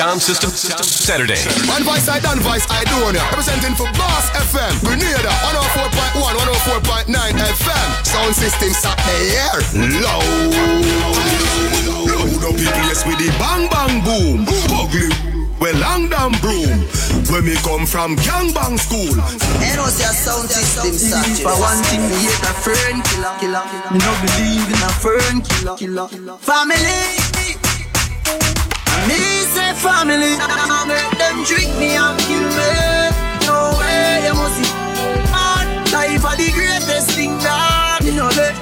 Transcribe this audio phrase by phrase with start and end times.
[0.00, 1.36] Sound System Saturday.
[1.68, 3.20] One voice I done voice I do on ya.
[3.28, 4.72] Representing for Boss FM.
[4.80, 6.40] Grenada 104.1,
[7.04, 7.88] 104.9 FM.
[8.08, 9.60] Sound system Saturday here.
[10.00, 10.24] Low.
[12.08, 14.48] Loud up the place with the bang bang boom.
[14.72, 15.12] Ugly.
[15.60, 16.80] Well, long down broom.
[17.28, 19.12] When me come from gangbang school.
[19.60, 21.44] And what's your sound system such?
[21.44, 23.36] For one thing, me hate a fern killer.
[23.36, 23.64] killer.
[23.92, 25.76] Me no believe in a fern killer.
[25.76, 26.38] killer.
[26.40, 27.29] Family.
[29.08, 30.36] Me say family.
[30.88, 32.70] Make them drink me and kill me.
[33.46, 34.72] No way, you must see.
[35.32, 38.56] Man, life are the greatest thing that me know that.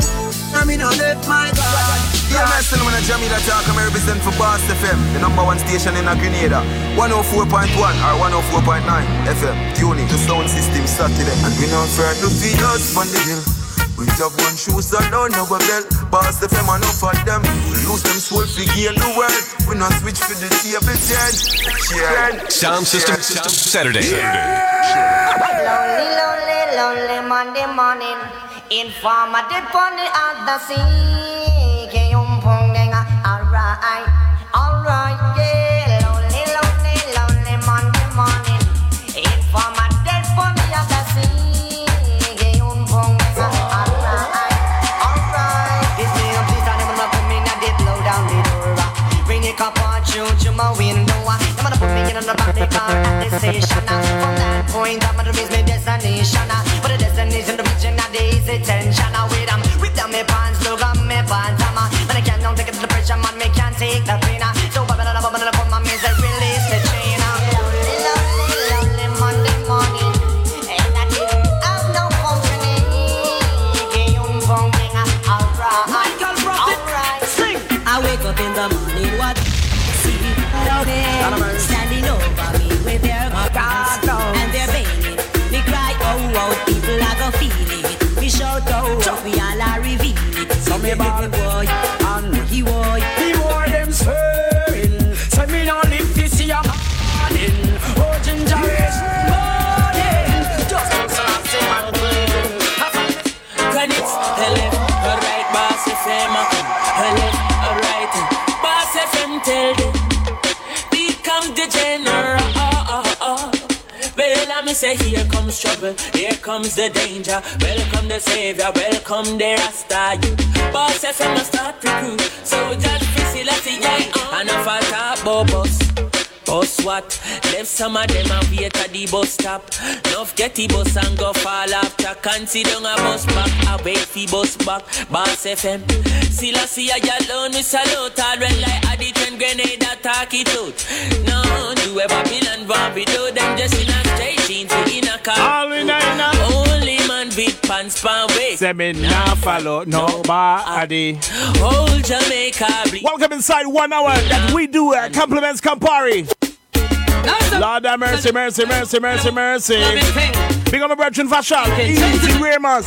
[0.55, 1.99] I me know that, my God.
[2.29, 5.43] Yeah, man, still when I jam that talk, I'm represent for Boss FM, the number
[5.43, 6.61] one station in Grenada.
[6.95, 8.15] 104.1 or
[8.63, 8.85] 104.9
[9.33, 9.57] FM.
[9.75, 11.35] Tune in to Sound System Saturday.
[11.43, 13.58] And we not afraid to feed us on the hill.
[13.99, 15.91] We have one shoes and don't have a belt.
[16.09, 17.43] Boss FM and enough of them.
[17.67, 19.35] We lose them soul figure in the world.
[19.67, 21.67] We not switch for the table change.
[21.91, 22.47] Yeah.
[22.47, 24.07] Sound System system Saturday.
[25.67, 28.19] Lonely, lonely, lonely Monday morning.
[28.71, 31.48] Informer did on the other sea.
[51.79, 53.87] Put me in the back of car at the station.
[53.87, 56.49] From that point, I'm gonna reach my destination.
[56.83, 59.08] But the destination, the region, not the easy tension.
[114.97, 117.43] Say here comes trouble, here comes the danger.
[117.61, 120.19] Welcome the savior, welcome the Rasta.
[120.23, 124.39] You boss FM a start recruit, so just facility, yeah.
[124.39, 126.08] And if I talk about
[126.49, 126.85] bus.
[126.85, 127.09] What?
[127.53, 129.63] Left some of them and wait at the bus stop.
[130.09, 132.15] Enough get the bus and go fall after.
[132.23, 133.53] Consider a bus back.
[133.69, 134.83] I wait for bus back.
[135.11, 135.81] Boss FM.
[136.33, 137.53] Still I see I alone.
[137.53, 140.77] We salute all red like I the 10 grenade attack it out.
[141.29, 145.19] No, do a Babylon want we do them just in a straight jeans in a
[145.19, 145.37] car.
[145.39, 146.31] All in a in a.
[146.55, 148.61] Only man with pants pan waist.
[148.61, 151.19] Say me nah follow nobody.
[151.61, 153.03] Whole Jamaica.
[153.03, 156.38] Welcome inside one hour that we do uh, compliments Campari.
[157.61, 159.79] Lord have mercy, mercy, mercy, mercy, mercy.
[160.71, 161.57] Big on my brethren fashion.
[161.81, 162.87] Easy Ramos.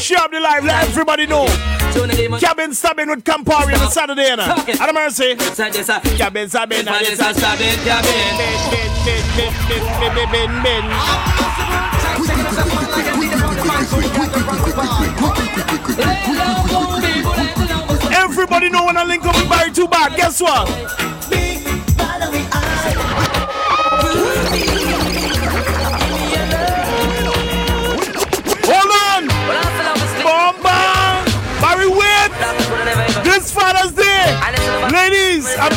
[0.00, 1.46] Share up the live, let everybody know.
[2.38, 4.44] Cabin stabbing with Campari on a Saturday, know.
[4.44, 5.34] Have mercy.
[6.16, 8.12] Cabin stabbing, and it's a stabbing, cabin.
[8.38, 10.84] Bin, bin, bin, bin, bin, bin, bin.
[18.12, 20.16] Everybody know when I link up with Barry Two Back.
[20.16, 21.11] Guess what?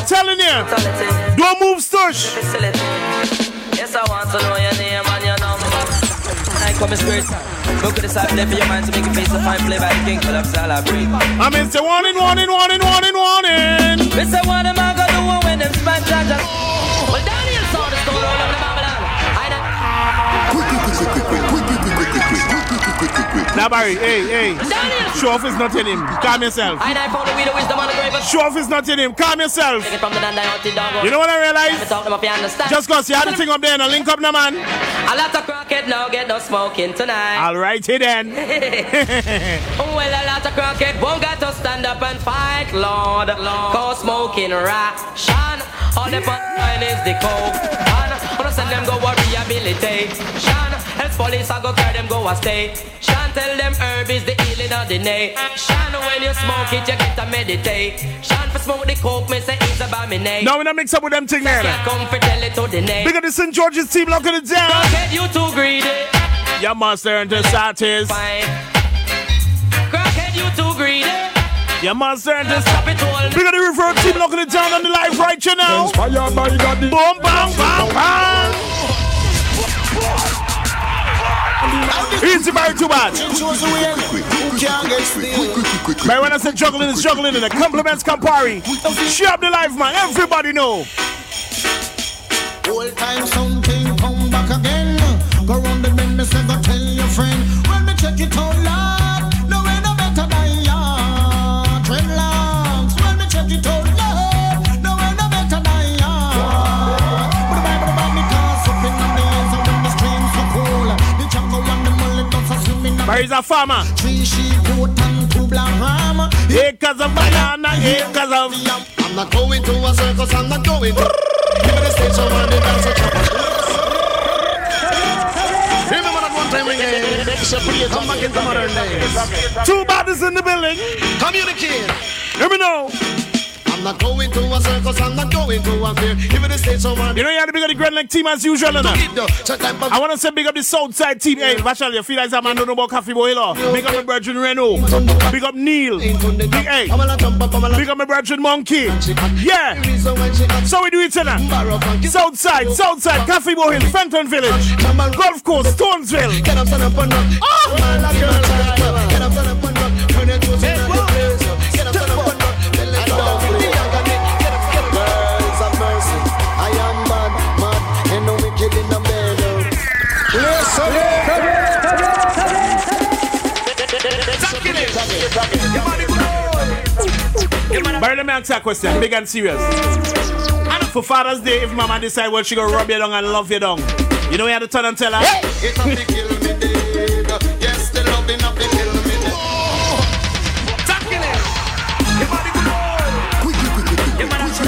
[0.05, 0.55] Telling you,
[1.35, 2.37] don't move stush!
[3.73, 5.65] Yes, I want to know your name and your number.
[6.61, 7.25] I come in spirit.
[7.81, 9.79] Look at the side left of your mind to make it face the fine play
[9.79, 11.09] by the king, but that's all I bring.
[11.11, 13.97] I mean, say warning, warning, warning, warning, warning!
[14.13, 16.37] Miss I want them, I got the one when them span jaja.
[17.09, 18.54] Well, Daniel saw the story
[23.55, 24.53] Now, Barry, hey, hey.
[25.19, 25.99] Show off is not in him.
[26.19, 26.79] Calm yourself.
[26.81, 28.23] I I found the way the wisdom and the grave.
[28.23, 29.13] Show off is not in him.
[29.15, 29.83] Calm yourself.
[29.83, 31.03] Take it from the dandai the dog.
[31.05, 31.87] You know what I realize?
[31.87, 32.69] Talk them up, you understand?
[32.69, 34.55] Just cause you had the thing up there and a link up now, man.
[34.55, 37.37] A lot of crackhead now get no smoking tonight.
[37.39, 38.35] Alrighty then.
[39.79, 43.27] Oh, well, a lot of crackhead won't got to stand up and fight, Lord.
[43.39, 43.71] Lord.
[43.71, 45.57] Cause smoking ration.
[45.95, 47.55] All the fun is the coke.
[48.45, 50.69] And send them go a rehabilitation.
[51.01, 53.24] Else police I go carry them go a station.
[53.35, 55.91] Tell them herb is the healing of the nation.
[56.07, 58.49] When you smoke it, you get a meditation.
[58.51, 60.45] For smoke the coke, me say it's about me name.
[60.45, 61.61] Now we not mix up with them thing there.
[61.83, 63.05] Come for tell it to the name.
[63.05, 63.53] Big up the St.
[63.53, 64.71] George's team locking it down.
[64.71, 65.87] Crackhead, you too greedy.
[66.63, 68.07] Yeah, monster and the satis.
[68.07, 68.43] Fine.
[69.91, 71.05] Crackhead, you too greedy.
[71.83, 73.29] Yeah, monster and the Stop it all.
[73.35, 75.87] Big up the river team locking it down on the live right you now.
[75.87, 76.89] Inspired by Daddy.
[76.89, 78.74] Boom, bang, bang, bang.
[82.23, 83.13] Easy, very too bad.
[86.07, 88.63] Man, when I say juggling, it's juggling, and the compliments Campari.
[89.09, 89.95] Share the life, man.
[89.95, 90.85] Everybody know.
[92.67, 93.84] Old time something
[113.27, 113.37] swimming.
[113.37, 113.83] A farmer?
[113.97, 115.65] Three sheep, goat and two black.
[116.49, 118.53] Acres of banana, acres of.
[118.99, 120.93] I'm not going to a circus, I'm not going.
[120.93, 122.89] Give me the stage, so man, they dance a
[125.91, 126.75] Remember that one time we
[127.45, 129.65] separate, come back into modern days.
[129.65, 130.77] Two bodies in the building.
[131.19, 131.87] Communicate.
[132.39, 133.24] Let me know.
[133.85, 136.15] Not going to a circus, I'm not going to a fair.
[136.15, 136.95] Me the stage, so.
[136.95, 138.81] You know you have to big up the Grand Lake team as usual, no?
[138.83, 141.37] I want to say big up the Southside team.
[141.37, 143.53] Hey, Vashal, you feel like that man don't know about Coffee Boy, hello?
[143.71, 144.77] Big up my Virgin Renault.
[145.31, 145.99] Big up Neil.
[145.99, 146.15] Big,
[146.65, 146.87] hey.
[146.87, 148.89] Big up my Virgin Monkey.
[149.37, 149.79] Yeah.
[150.63, 151.47] So we do it tonight.
[152.05, 154.77] Southside, Southside, Coffee Boy Hill, Fenton Village,
[155.15, 156.43] Golf Course, Stonesville.
[156.43, 157.25] Get up, stand up and rock.
[157.43, 159.14] Oh,
[177.99, 179.61] But let me ask you a question, big and serious.
[180.91, 183.59] For Father's Day, if mama decide well, she gonna rub you down and love you
[183.59, 183.79] down.
[184.31, 185.19] You know you have to turn and tell her.
[185.21, 187.31] It have to kill me dead.
[187.59, 189.15] Yes, the loving have to kill me.
[189.33, 189.99] Oh.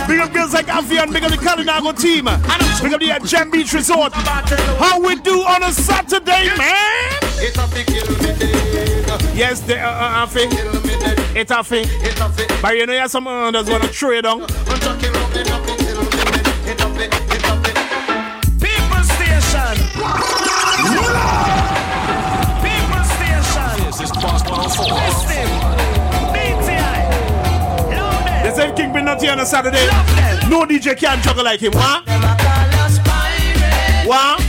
[0.08, 2.26] Big up girls like Avian, big up the Kalinago team.
[2.26, 4.14] Big up the Gem Beach Resort.
[4.14, 7.18] How we do on a Saturday, man?
[9.40, 9.78] It have to kill me dead.
[9.78, 10.50] Yes, they uh, uh, Afi.
[10.50, 11.20] Kill me dead.
[11.38, 11.86] It Afi.
[11.86, 12.62] It.
[12.62, 14.42] But you know you have some uh, that's gonna throw you down.
[14.42, 16.48] I'm talking about it have to kill me dead.
[16.66, 17.04] It have to.
[17.06, 17.72] It have to.
[18.58, 19.78] People Station.
[22.66, 23.78] People Station.
[23.86, 24.90] This is Boss 104.
[25.06, 25.50] Listen.
[26.34, 26.98] BTI.
[27.94, 28.42] Loaded.
[28.42, 29.86] They say King been not here on a Saturday.
[30.50, 31.74] No DJ can juggle like him.
[31.74, 32.06] What?
[32.08, 34.08] Them a call us pirates.
[34.08, 34.42] What?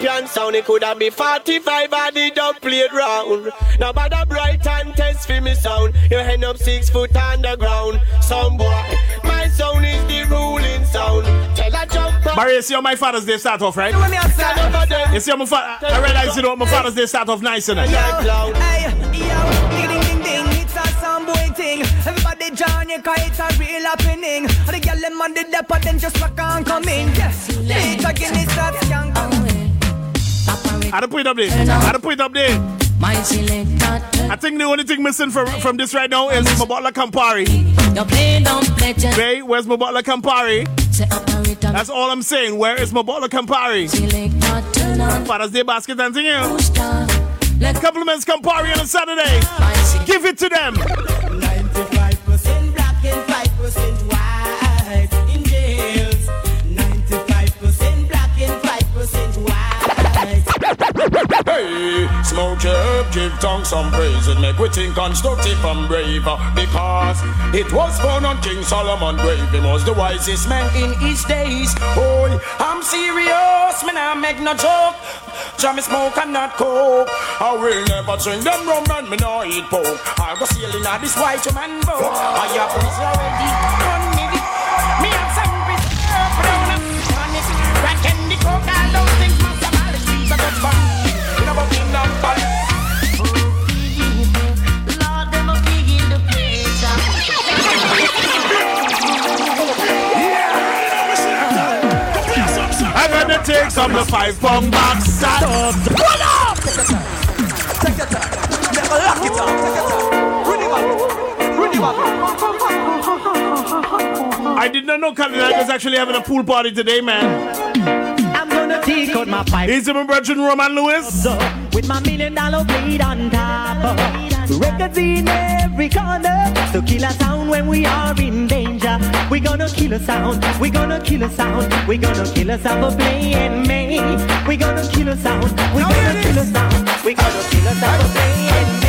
[0.00, 0.56] Champion sound.
[0.56, 3.52] It could have been 45 and the dub played round.
[3.78, 5.94] Now by the bright and test for me sound.
[6.10, 8.00] You end up six foot underground.
[8.22, 8.82] Some boy,
[9.24, 11.24] my sound is the ruling sound.
[11.56, 12.36] Tell a jump up.
[12.36, 13.94] Barry, you see how my Father's Day start off, right?
[14.32, 15.14] stand.
[15.14, 17.68] You see how my fa- I realize you know my Father's Day start off nice,
[17.68, 17.90] innit?
[17.90, 18.20] Yeah,
[21.56, 21.82] thing.
[22.06, 24.46] Everybody join you, cause it's a real happening.
[24.46, 27.08] And the girl them on the depot, then just rock on come in.
[27.14, 29.39] Yes, it's a Guinness that skank.
[30.92, 31.50] I to put it up there.
[31.50, 32.78] I to put it up there.
[33.02, 37.46] I think the only thing missing from, from this right now is my butler Campari.
[38.44, 40.68] don't Babe, where's my butler Campari?
[41.60, 42.58] That's all I'm saying.
[42.58, 43.88] Where is my butler Campari?
[45.26, 46.42] Father's Day basket dancing here.
[46.42, 47.06] booster.
[47.80, 49.40] Compliments Campari on a Saturday.
[50.06, 51.19] Give it to them.
[61.60, 66.24] Hey, smoke herb, give tongues some praise and make we think constructive and brave.
[66.56, 67.20] Because
[67.52, 69.44] it was born on King Solomon grave.
[69.50, 71.74] He was the wisest man in his days.
[71.94, 74.96] Boy, I'm serious, man, I make no joke.
[75.60, 77.08] Jam me smoke and not coke.
[77.40, 79.84] I will never drink them rum and me no eat pork.
[80.16, 82.08] I go sailing on this white man boat.
[82.08, 83.48] I have this already
[83.84, 84.24] done me.
[85.04, 85.60] Me have some
[86.40, 87.42] brown and honey.
[87.84, 90.89] Crack and the coke, all those things must have all the streets are
[103.50, 105.04] take some the five pound box.
[105.04, 105.74] Stop.
[105.74, 106.56] Pull up.
[107.80, 108.30] Take your time.
[108.74, 109.48] Never lock it up.
[109.60, 110.10] Take your time.
[111.80, 112.00] Back.
[114.58, 117.59] I did not know Cadillac was actually having a pool party today, man.
[119.10, 119.68] Take out my pipe.
[119.68, 121.26] Is it my brother Roman Lewis?
[121.74, 123.98] With my million dollar blade on top.
[124.60, 126.52] Records in every corner.
[126.70, 129.00] To kill a sound when we are in danger.
[129.28, 130.44] We gonna kill a sound.
[130.60, 131.88] We gonna kill a sound.
[131.88, 133.98] We gonna kill a sound for playing me.
[134.46, 135.50] We gonna kill a sound.
[135.74, 137.04] We gonna kill a sound.
[137.04, 138.79] We gonna kill a sound for playing me.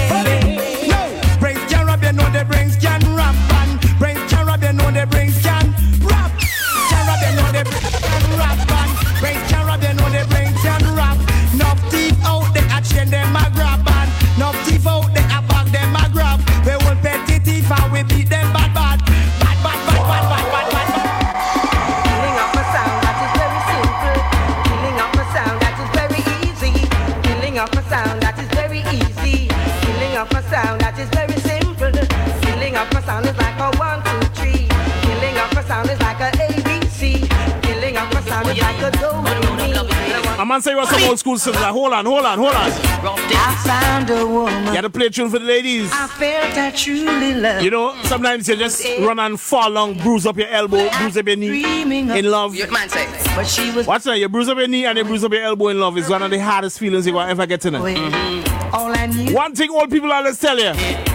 [40.51, 41.71] Man say you want some old school sizzler.
[41.71, 42.71] Hold on, hold on, hold on.
[42.71, 44.65] I found a woman.
[44.65, 45.89] You had to play a tune for the ladies.
[45.93, 47.63] I felt I truly love.
[47.63, 51.25] You know, sometimes you just run and fall long, bruise up your elbow, bruise up
[51.27, 51.81] your knee
[52.17, 52.53] in love.
[52.71, 54.19] man say, but she was What's that?
[54.19, 56.21] You bruise up your knee and you bruise up your elbow in love is one
[56.21, 57.79] of the hardest feelings you will ever get in it.
[57.79, 58.50] all I knew.
[58.71, 60.69] One thing old people always tell you,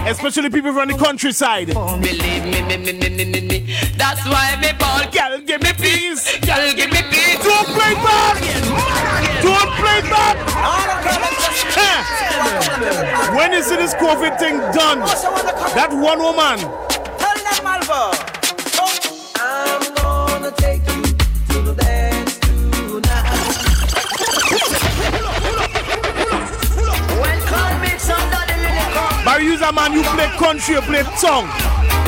[0.05, 1.67] especially people from the countryside.
[1.67, 3.75] Believe me, me, me, me, me, me.
[3.97, 5.01] That's why me ball.
[5.11, 6.37] Girl, give me peace.
[6.37, 7.43] Girl, give me peace.
[7.43, 8.37] Don't play back.
[9.41, 10.37] Don't play back.
[13.35, 16.59] When you see this COVID thing done, that one woman.
[17.69, 18.36] I'm
[29.67, 29.75] come.
[29.75, 31.47] Man, you play country, you play tongue.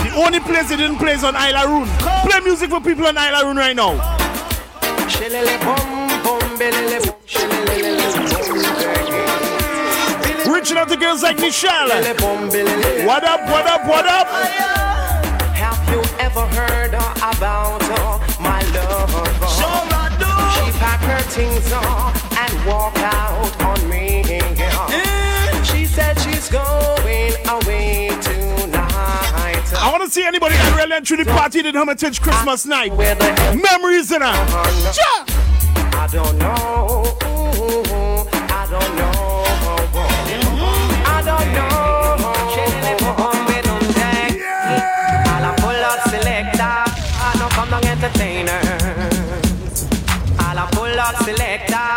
[0.04, 1.88] The only place they didn't play is on Isla Rune.
[2.30, 3.98] Play music for people on Isla Rune right now.
[5.08, 7.82] Shillelagh bum bum billelagh bum, shillelagh
[10.46, 11.89] bum, Reaching out to girls like Michelle.
[11.89, 14.28] What up, what up, what up?
[15.56, 17.82] Have you ever heard about
[18.39, 19.12] my love?
[19.58, 20.32] Sure I do.
[20.56, 24.24] She packed her things uh, and walked out on me.
[25.63, 26.78] She said she's going
[27.50, 29.65] away tonight.
[29.74, 32.91] I want to see anybody that really and truly partied in Hermitage Christmas night.
[32.94, 34.27] Memories in her.
[34.27, 37.18] I don't know.
[38.51, 39.44] I don't know.
[41.06, 41.79] I don't know.
[45.41, 46.62] I'll pull out selector.
[46.62, 48.62] I no come down entertainer.
[50.39, 51.89] I'll pull out selector.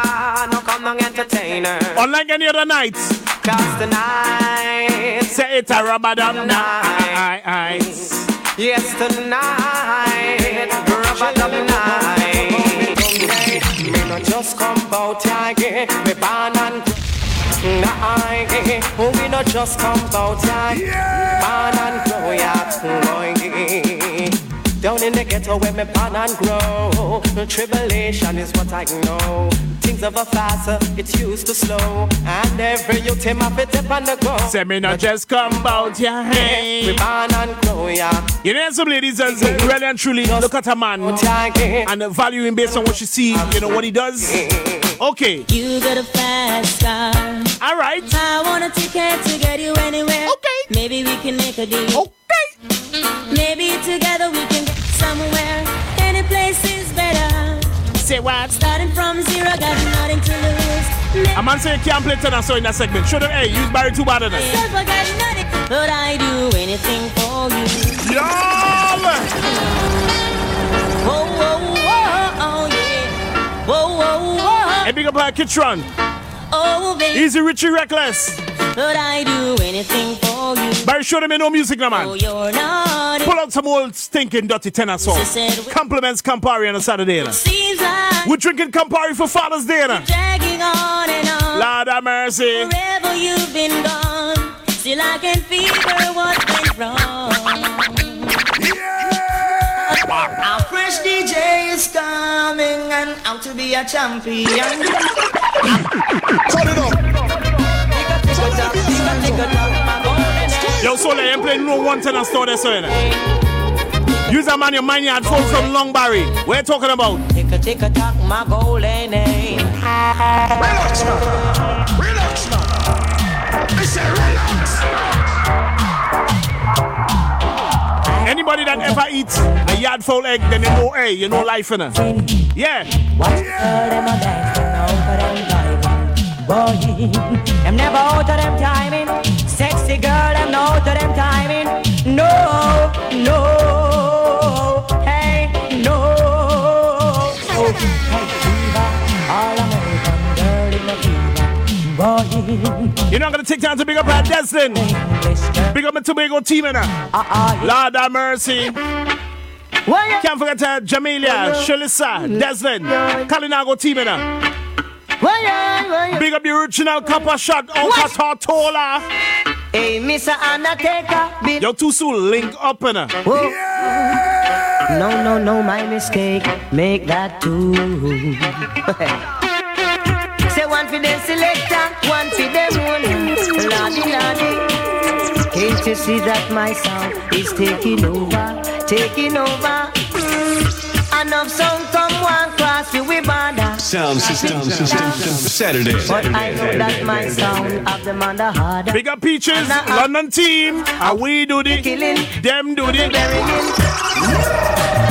[0.51, 1.79] No come down entertainer.
[1.99, 3.22] Unlike any other nights.
[3.43, 5.23] Cause tonight.
[5.25, 7.83] Say it a rubber dub night.
[8.57, 10.71] Yes, tonight.
[10.87, 12.95] Rubber dub night.
[13.83, 15.25] Me no just come out
[15.59, 15.87] here.
[16.07, 16.83] Me born and
[17.63, 17.91] Nah,
[18.99, 20.45] oh, we no just come out
[20.77, 21.41] yeah.
[21.41, 22.63] Born and grow, yeah.
[24.83, 27.23] Down in the ghetto where me born and grow.
[27.47, 29.49] Tribulation is what I know.
[29.81, 32.09] Things of a faster, it's used to slow.
[32.27, 34.37] And every youth him up it up on the go.
[34.49, 36.85] Say me not just come out your hey.
[36.85, 38.27] We born and grow, yeah.
[38.43, 39.69] You know some ladies that mm-hmm.
[39.69, 43.37] really and truly look at a man and value him based on what she see,
[43.55, 44.33] you know what he does.
[44.33, 45.01] Mm-hmm.
[45.01, 45.45] Okay.
[45.49, 47.15] You got a fast car.
[47.71, 48.03] All right.
[48.13, 50.27] I want a ticket to get you anywhere.
[50.27, 50.75] Okay.
[50.75, 52.01] Maybe we can make a deal.
[52.01, 52.22] Okay.
[53.43, 55.65] Maybe together we can get somewhere.
[55.99, 57.61] Any place is better.
[57.99, 58.53] Say what?
[58.53, 61.27] Starting from zero, got nothing to lose.
[61.37, 63.05] A man say you can't play tenor so in that segment.
[63.09, 64.41] Show them, hey, use Barry too bad enough.
[65.69, 68.15] But I do anything for you.
[68.15, 69.11] Y'all!
[71.03, 73.67] Whoa, whoa, whoa, oh yeah.
[73.67, 74.85] Whoa, whoa, whoa.
[74.85, 75.83] Hey, big up like Kitron.
[76.53, 77.19] Oh, baby.
[77.19, 78.39] Easy Richie Reckless.
[78.75, 80.87] But I do anything for you.
[80.87, 82.07] Barry, show them no music now, man.
[82.09, 83.19] Oh.
[83.23, 85.19] Pull out some old stinking dirty tenor song.
[85.71, 87.23] Compliments Campari on a Saturday.
[87.23, 87.35] Like
[88.27, 89.85] We're drinking Campari for Father's Day.
[89.87, 90.01] Now.
[90.01, 91.59] dragging on and on.
[91.61, 92.65] Lord have mercy.
[92.65, 94.37] Forever you've been gone.
[94.69, 95.75] Still I can feel
[96.15, 97.33] what went wrong.
[100.11, 104.49] Our fresh DJ is coming and out to be a champion.
[106.51, 107.42] Turn it up.
[110.83, 112.89] Yo, so they ain't playing no one tenor store there, so you know.
[114.33, 116.25] Use a man your mind yard phone from Long Barry.
[116.47, 117.21] What you talking about?
[117.31, 119.59] Tick a tick a tock, my golden name.
[119.59, 121.85] Relax now.
[122.01, 122.63] Relax now.
[123.69, 124.83] I say relax.
[128.27, 129.39] Anybody that that ever eat
[129.71, 132.57] a yard full egg, then you know, hey, you know life in it.
[132.57, 132.85] Yeah.
[133.19, 134.03] Watch girl,
[136.47, 136.77] Boy,
[137.63, 139.09] them never out of them timing.
[139.49, 141.67] Sexy girl, them no out of them timing.
[142.05, 142.91] No,
[143.25, 145.51] no, hey,
[145.83, 145.97] no.
[147.55, 147.73] Oh,
[148.11, 148.89] hey, fever,
[149.31, 151.33] all American girl in the fever.
[151.97, 154.75] Boy, You're not gonna take time to big up our Destin.
[155.75, 156.87] Big up my Tobago team in it.
[157.65, 158.71] Lord have mercy.
[159.85, 162.83] Can't forget uh, Jamelia, Shalissa, Deslin,
[163.29, 164.62] Kalinago team it.
[165.23, 168.99] Big up the original copper shot, Uncle Tortola.
[169.71, 170.35] Hey, Mr.
[170.37, 171.31] Undertaker.
[171.61, 173.09] Yo, too soon, link up in it.
[173.25, 173.49] Oh.
[174.99, 176.43] No, no, no, my mistake.
[176.73, 177.73] Make that two.
[180.51, 183.03] Say one for them selector, one for them one.
[183.71, 184.59] Lordy, lordy.
[185.55, 189.93] Can't you see that my sound is taking over, taking over?
[191.21, 191.92] Enough sound one
[192.57, 193.75] cross you we border.
[193.79, 195.95] Sound system, system, Saturday.
[196.07, 198.93] But I know that my sound of them on the harder.
[198.93, 200.85] Big up Peaches, London team.
[201.01, 202.19] Are we do the killing?
[202.43, 205.02] them do the Lord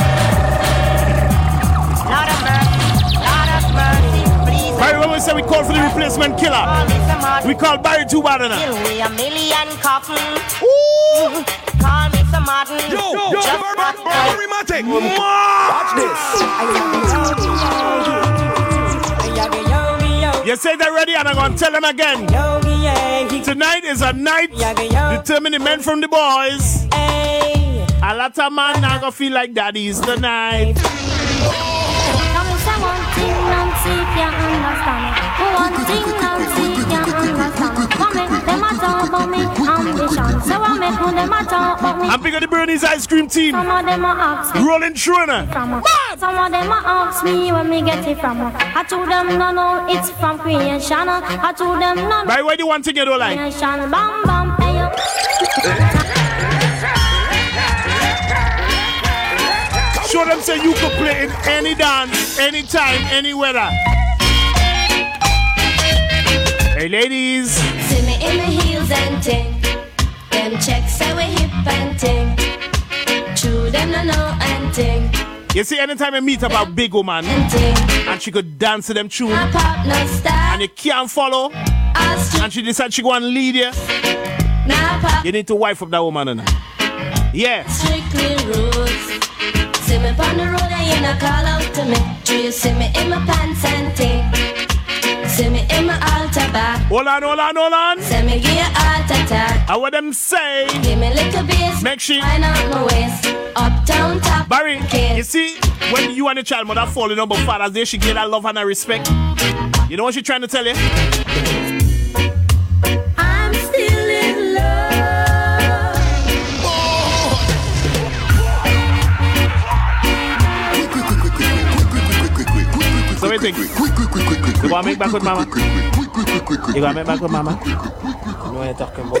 [4.82, 4.92] please.
[4.92, 6.64] Barry, when we say we call for the replacement killer,
[7.46, 8.62] we call Barry too bad enough.
[8.62, 10.16] Kill me a million coffin.
[10.62, 11.44] Ooh.
[11.80, 12.90] Call me some Martin.
[12.90, 14.46] Yo, yo, Just Barry, Barry,
[15.70, 16.20] Watch this.
[20.44, 22.26] You say that ready, and I'm gonna tell them again.
[23.44, 26.88] Tonight is a night determining the men from the boys.
[28.04, 30.74] A lot of man not gonna feel like daddy's tonight.
[34.12, 35.16] Can't understand it.
[35.56, 37.74] One thing, Nancy can't understand.
[37.92, 40.40] Come in, them a talk about me ambition.
[40.42, 42.08] So I make who them a talk about me.
[42.08, 43.52] I'm big the Bernie's ice cream team.
[43.52, 45.52] Some of them a ask me Rolling now.
[46.18, 48.40] Some of them a ask me where me get it from.
[48.40, 51.08] I told them no, no, it's from creation.
[51.08, 52.26] I told them no, no.
[52.26, 53.36] By way, the one thing you don't like.
[53.36, 54.90] Creation, bam, bam, hey, yo.
[60.06, 63.70] Show them say you could play in any dance, anytime, any weather.
[66.82, 69.52] Hey ladies, See me in my heels and ting.
[70.32, 73.36] Them checks we hip and ting.
[73.36, 75.08] True them no know and ting.
[75.54, 79.08] you see anytime you meet up a big woman and she could dance to them
[79.08, 80.54] tune My partner style.
[80.54, 83.70] and you can't follow and she decide she go and lead you,
[85.24, 86.26] you need to wife up that woman.
[86.26, 87.32] innit?
[87.32, 87.64] Yeah.
[87.68, 88.90] strictly rules.
[89.86, 91.98] See me on the road and you not call out to me.
[92.24, 94.51] Do you see me in my pants and ting?
[95.32, 96.82] See me in my altar back.
[96.88, 98.02] Hold on, hold on, hold on.
[98.02, 99.68] See me give you heart attack.
[99.68, 100.66] I want them say.
[100.82, 101.82] Give me little bass.
[101.82, 102.20] Make she.
[102.20, 103.26] Wind up my waist.
[103.56, 104.48] Uptown top.
[104.48, 104.78] Barry,
[105.16, 105.58] you see,
[105.90, 108.28] when you and the child mother fall in love, but Father's Day, she get that
[108.28, 109.08] love and that respect.
[109.90, 110.74] You know what she trying to tell you?
[123.38, 124.62] What you think?
[124.62, 125.46] You want to make back with mama?
[126.74, 127.58] You gonna make back with mama?
[127.64, 129.20] know what you're talking about.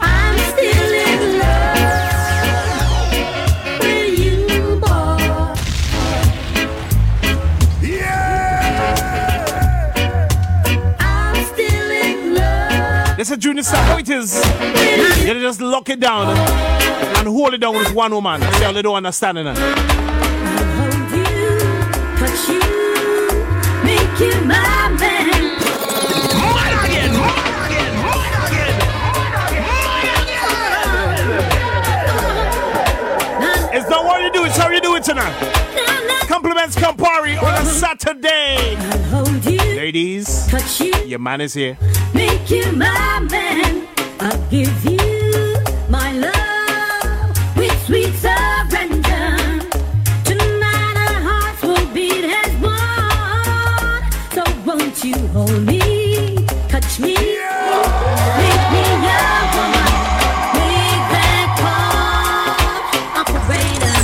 [0.00, 1.78] I'm still in love
[3.80, 5.54] with you, boy.
[7.86, 8.68] Yeah.
[11.00, 13.16] I'm still in love.
[13.16, 13.82] This is Junior Star.
[13.82, 13.96] How?
[13.98, 14.04] You
[15.40, 16.36] just lock it down
[17.18, 18.42] and hold it down with one woman.
[18.42, 20.07] See how they don't understand it.
[33.70, 35.32] It's not what you do, it's how you do it tonight.
[36.26, 38.76] Compliments Campari on a Saturday.
[39.76, 40.50] Ladies,
[41.06, 41.78] your man is here.
[42.12, 43.86] Make you my man.
[44.18, 48.12] I'll give you my love with sweet
[55.04, 55.78] you hold me,
[56.68, 59.88] touch me, make me your woman.
[60.54, 63.96] Make that call, operator.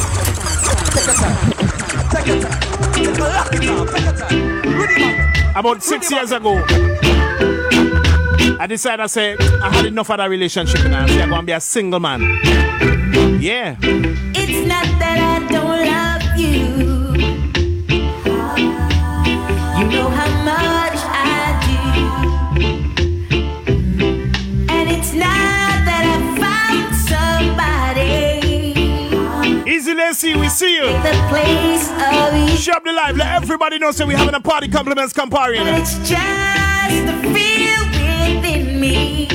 [5.57, 6.63] About six years ago,
[8.61, 11.43] I decided I said I had enough of that relationship and I said I'm gonna
[11.43, 12.21] be a single man.
[13.41, 13.77] Yeah.
[30.25, 30.87] See we see you.
[30.87, 32.57] The place of you.
[32.57, 35.59] Shop the live, let everybody know so we having a party compliments Campari.
[35.59, 39.27] But it's just the feel within me.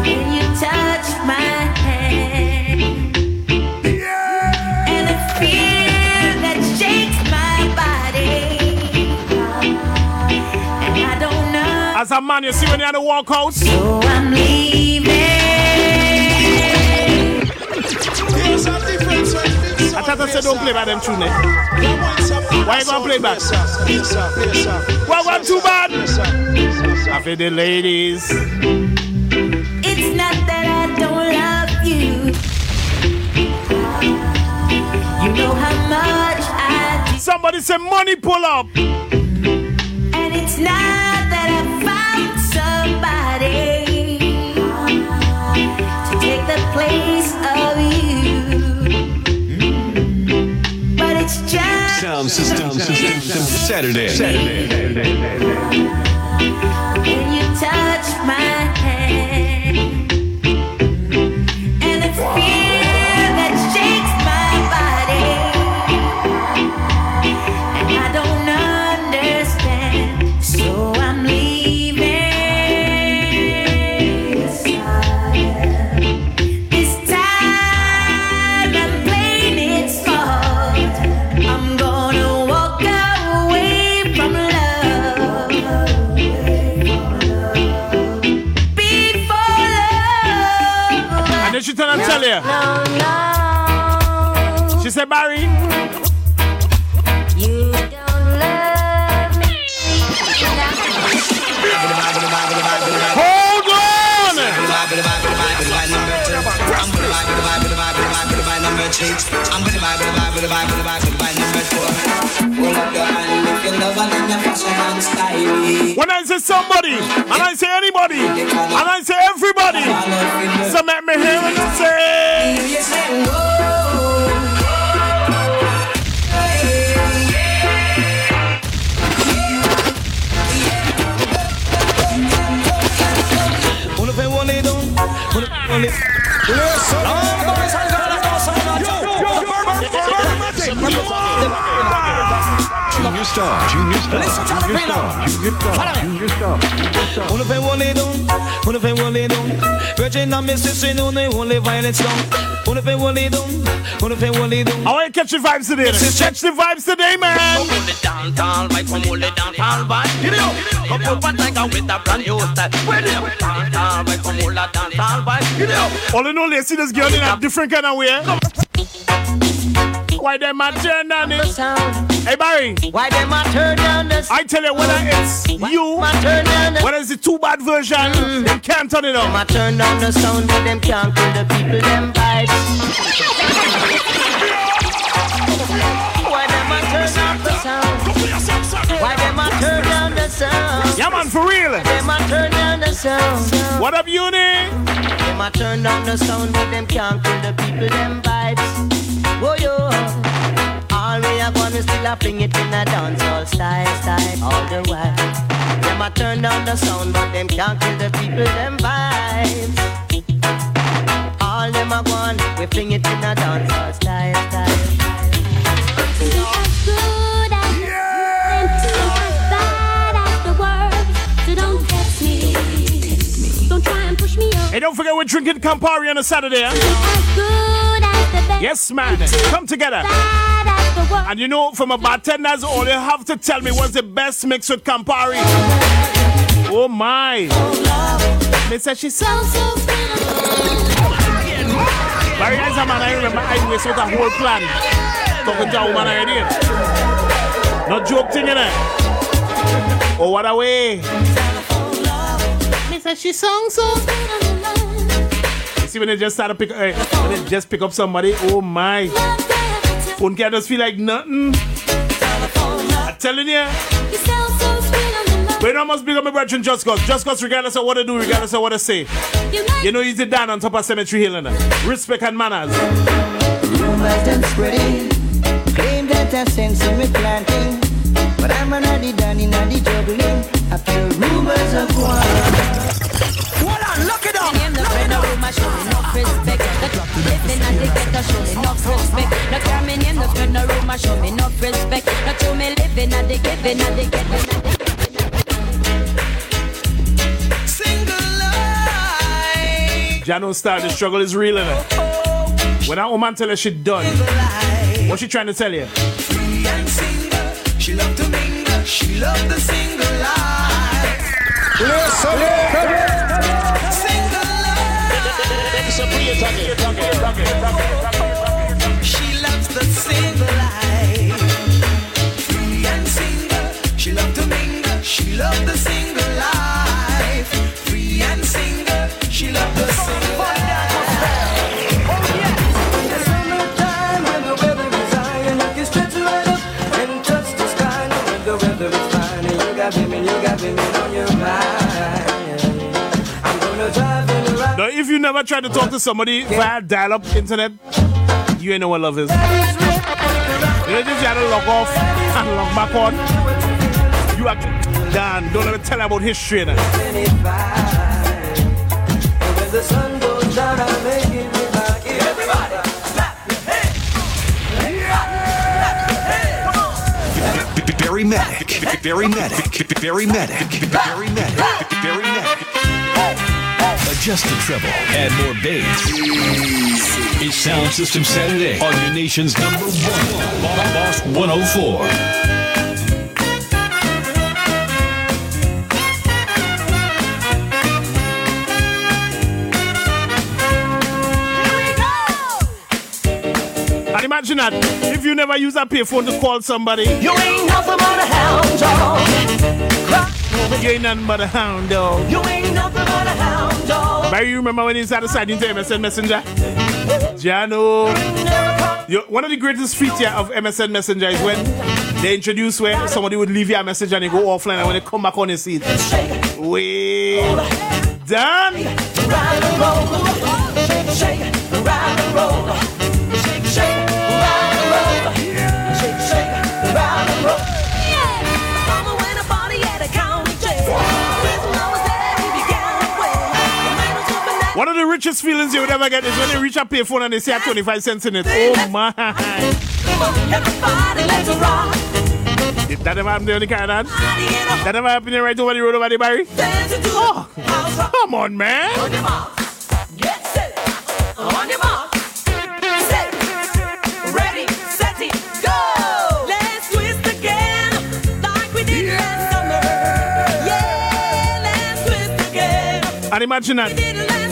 [0.00, 1.50] When you touch my
[1.84, 3.16] hand.
[4.92, 8.44] And the fear that shakes my body.
[10.84, 12.00] And I don't know.
[12.00, 13.52] As a man, you see when you're on the walkout.
[13.52, 15.43] So I'm leaving.
[20.06, 21.22] I said don't play by them tune.
[21.22, 21.28] eh?
[22.66, 23.38] Why you gonna play back?
[25.08, 25.90] Well, one too bad.
[27.08, 28.30] Happy the ladies.
[28.30, 32.32] It's not that I don't love you.
[35.22, 37.18] You know how much I do.
[37.18, 38.66] Somebody say money pull up.
[38.76, 41.13] And it's not
[52.04, 54.08] Sound system, system, system, Saturday.
[54.08, 54.68] Saturday.
[57.06, 57.93] when
[115.96, 119.80] When I say somebody, and I say anybody, and I say everybody,
[120.70, 121.94] so make me hear what you say.
[133.98, 134.26] Uno fait
[143.24, 144.64] one les dons, uno fait one les.
[144.64, 147.32] Junior Star, Junior Star, Junior Star, Junior Star, Junior Star.
[147.32, 148.12] Uno fait one les dons,
[148.66, 149.36] uno fait one les dons.
[149.96, 150.74] Virgin and Mrs.
[150.74, 152.12] Sin, only only violence down.
[152.66, 153.46] Uno fait one les dons,
[154.02, 154.74] uno fait one les dons.
[154.84, 155.90] I want to catch the vibes today.
[155.92, 157.38] Catch the vibes today, man.
[157.38, 160.08] Come Hold it down, down, right from hold it down, down, right.
[160.20, 160.54] Give it up.
[160.88, 162.70] Come put one tiger with a brand new style.
[162.86, 163.38] Where they up?
[163.38, 165.44] Down, down, right from hold it down, down, right.
[165.56, 166.14] Give it up.
[166.14, 168.20] All in all, they see this girl in a different kind of way.
[170.18, 172.13] Why them a turn on it?
[172.24, 172.74] Hey Barry.
[172.90, 174.40] Why them a turn down the sound?
[174.40, 177.98] I tell you whether it's you, turn down the whether it's the two bad version,
[177.98, 178.46] mm.
[178.46, 181.44] they can't turn it Them a turn down the sound, but them can't kill the
[181.44, 182.48] people them vibes.
[186.24, 189.02] Why them a turn down the sound?
[189.02, 190.98] Why them a turn down the sound?
[190.98, 191.72] Yeah man, for real.
[191.72, 193.80] Them a turn down the sound.
[193.82, 194.30] What up, uni?
[194.32, 199.42] Them a turn down the sound, but them can't kill the people them vibes.
[199.42, 199.84] Whoa yo.
[201.04, 204.80] All we are gonna still a fling it in a dancehall style, style all the
[204.88, 205.14] while.
[205.82, 209.76] Them a turn down the sound, but them can't kill the people them vibes.
[211.42, 214.78] All them a gone, we fling it in a dancehall style, style.
[221.44, 222.56] So don't get me.
[223.68, 224.50] Don't try and push me.
[224.72, 226.62] Hey, don't forget we're drinking Campari on a Saturday.
[226.64, 226.72] Huh?
[228.58, 229.18] Yes, man.
[229.50, 230.02] Come together.
[230.96, 234.46] And you know, from a bartender's all, you have to tell me what's the best
[234.46, 235.40] mix with Campari.
[236.70, 237.48] Oh my.
[238.68, 239.74] They said she's so, so
[242.38, 244.62] Barry is a man, I remember I was with a whole plan.
[245.44, 246.40] Talking to a woman already.
[247.88, 248.72] No joke thing in it.
[250.18, 250.96] Oh, what a way.
[252.90, 253.82] Me said she sung so
[255.82, 258.34] You see when they just start to pick uh, when they just pick up somebody,
[258.42, 259.53] oh my.
[260.16, 261.54] Phone can just feel like nothing.
[261.56, 263.64] I'm telling you.
[265.60, 267.00] But you know, I must big up my brethren just cause.
[267.06, 269.06] Just cause regardless of what they do, regardless of what they say.
[269.82, 271.46] You know, he's the down on top of Cemetery Hill and
[271.86, 272.70] respect and manners.
[273.80, 275.08] Rumors them spreading,
[275.74, 277.80] claim that I've sense in me planting,
[278.36, 280.44] but I'm already done in the juggling.
[280.70, 282.20] I feel rumors of war.
[283.64, 284.23] Hold on, look
[284.76, 284.82] it up.
[284.82, 286.62] Name the friend of my show, enough respect.
[286.84, 288.44] The living and the ghetto show,
[290.94, 292.06] never show me enough respect.
[292.26, 294.40] Not show me living at the giving at the giving.
[297.66, 300.24] Single life.
[300.24, 302.88] Junior Star, the struggle is real in it.
[302.88, 304.04] When that woman tell her she done,
[305.08, 305.86] what she trying to tell you?
[305.86, 307.54] Free and single.
[307.78, 308.82] She love to mingle.
[308.84, 311.80] She love the single life.
[311.80, 313.13] Listen, Single
[315.94, 316.02] She
[319.42, 321.40] loves the single life.
[322.48, 323.96] Free and single.
[323.96, 325.02] She love to mingle.
[325.02, 325.76] She the
[345.04, 347.72] if you never tried to talk to somebody via dial-up internet,
[348.58, 349.28] you ain't know what love is.
[349.28, 353.12] You know, just you had to log off and log back on.
[354.38, 354.56] You are
[355.12, 355.52] done.
[355.52, 356.64] Don't let me tell about history.
[356.64, 356.74] Now.
[359.56, 362.06] When the sun goes down, I make it back.
[362.06, 362.76] Everybody,
[367.98, 369.02] Barry Mattic.
[369.02, 370.00] Barry Mattic.
[370.00, 370.92] Barry Mattic.
[370.92, 372.02] Barry Mattic.
[372.02, 373.53] Barry Mattic.
[374.18, 374.88] Adjust the treble.
[374.88, 375.84] Add more bass.
[377.42, 380.62] It's Sound System Saturday on your nation's number one.
[380.94, 383.14] Boss 104.
[393.26, 394.72] And imagine that
[395.04, 398.78] if you never use a payphone to call somebody, You ain't nothing but a hound
[398.78, 399.20] dog.
[400.82, 402.30] you ain't nothing but a hound dog.
[402.30, 403.03] You ain't nothing
[404.34, 406.42] but you remember when he started signing to MSN Messenger?
[407.38, 408.08] Jano.
[409.30, 411.64] One of the greatest feature of MSN Messenger is when
[412.20, 414.94] they introduce where somebody would leave you a message and they go offline and when
[414.94, 415.82] they come back on the seat.
[416.58, 417.42] Wait.
[418.26, 418.74] Done.
[421.14, 421.44] Shake.
[421.44, 422.93] Shake,
[434.84, 437.22] One of the richest feelings you would ever get is when they reach a payphone
[437.22, 438.44] and they a 25 cents in it.
[438.46, 439.12] Oh my.
[442.86, 445.94] Did that ever happen to any kind of That ever happened right over the road
[445.94, 446.46] over the Barry?
[447.16, 447.48] Oh,
[448.12, 448.90] come on, man.
[449.00, 449.58] On your mark.
[450.52, 450.76] Set.
[454.34, 455.18] Ready, set
[455.62, 456.44] go.
[456.46, 457.90] Let's twist again.
[458.42, 459.80] Like we did last summer.
[460.66, 463.32] Yeah, let's twist again.
[463.32, 464.43] And imagine that.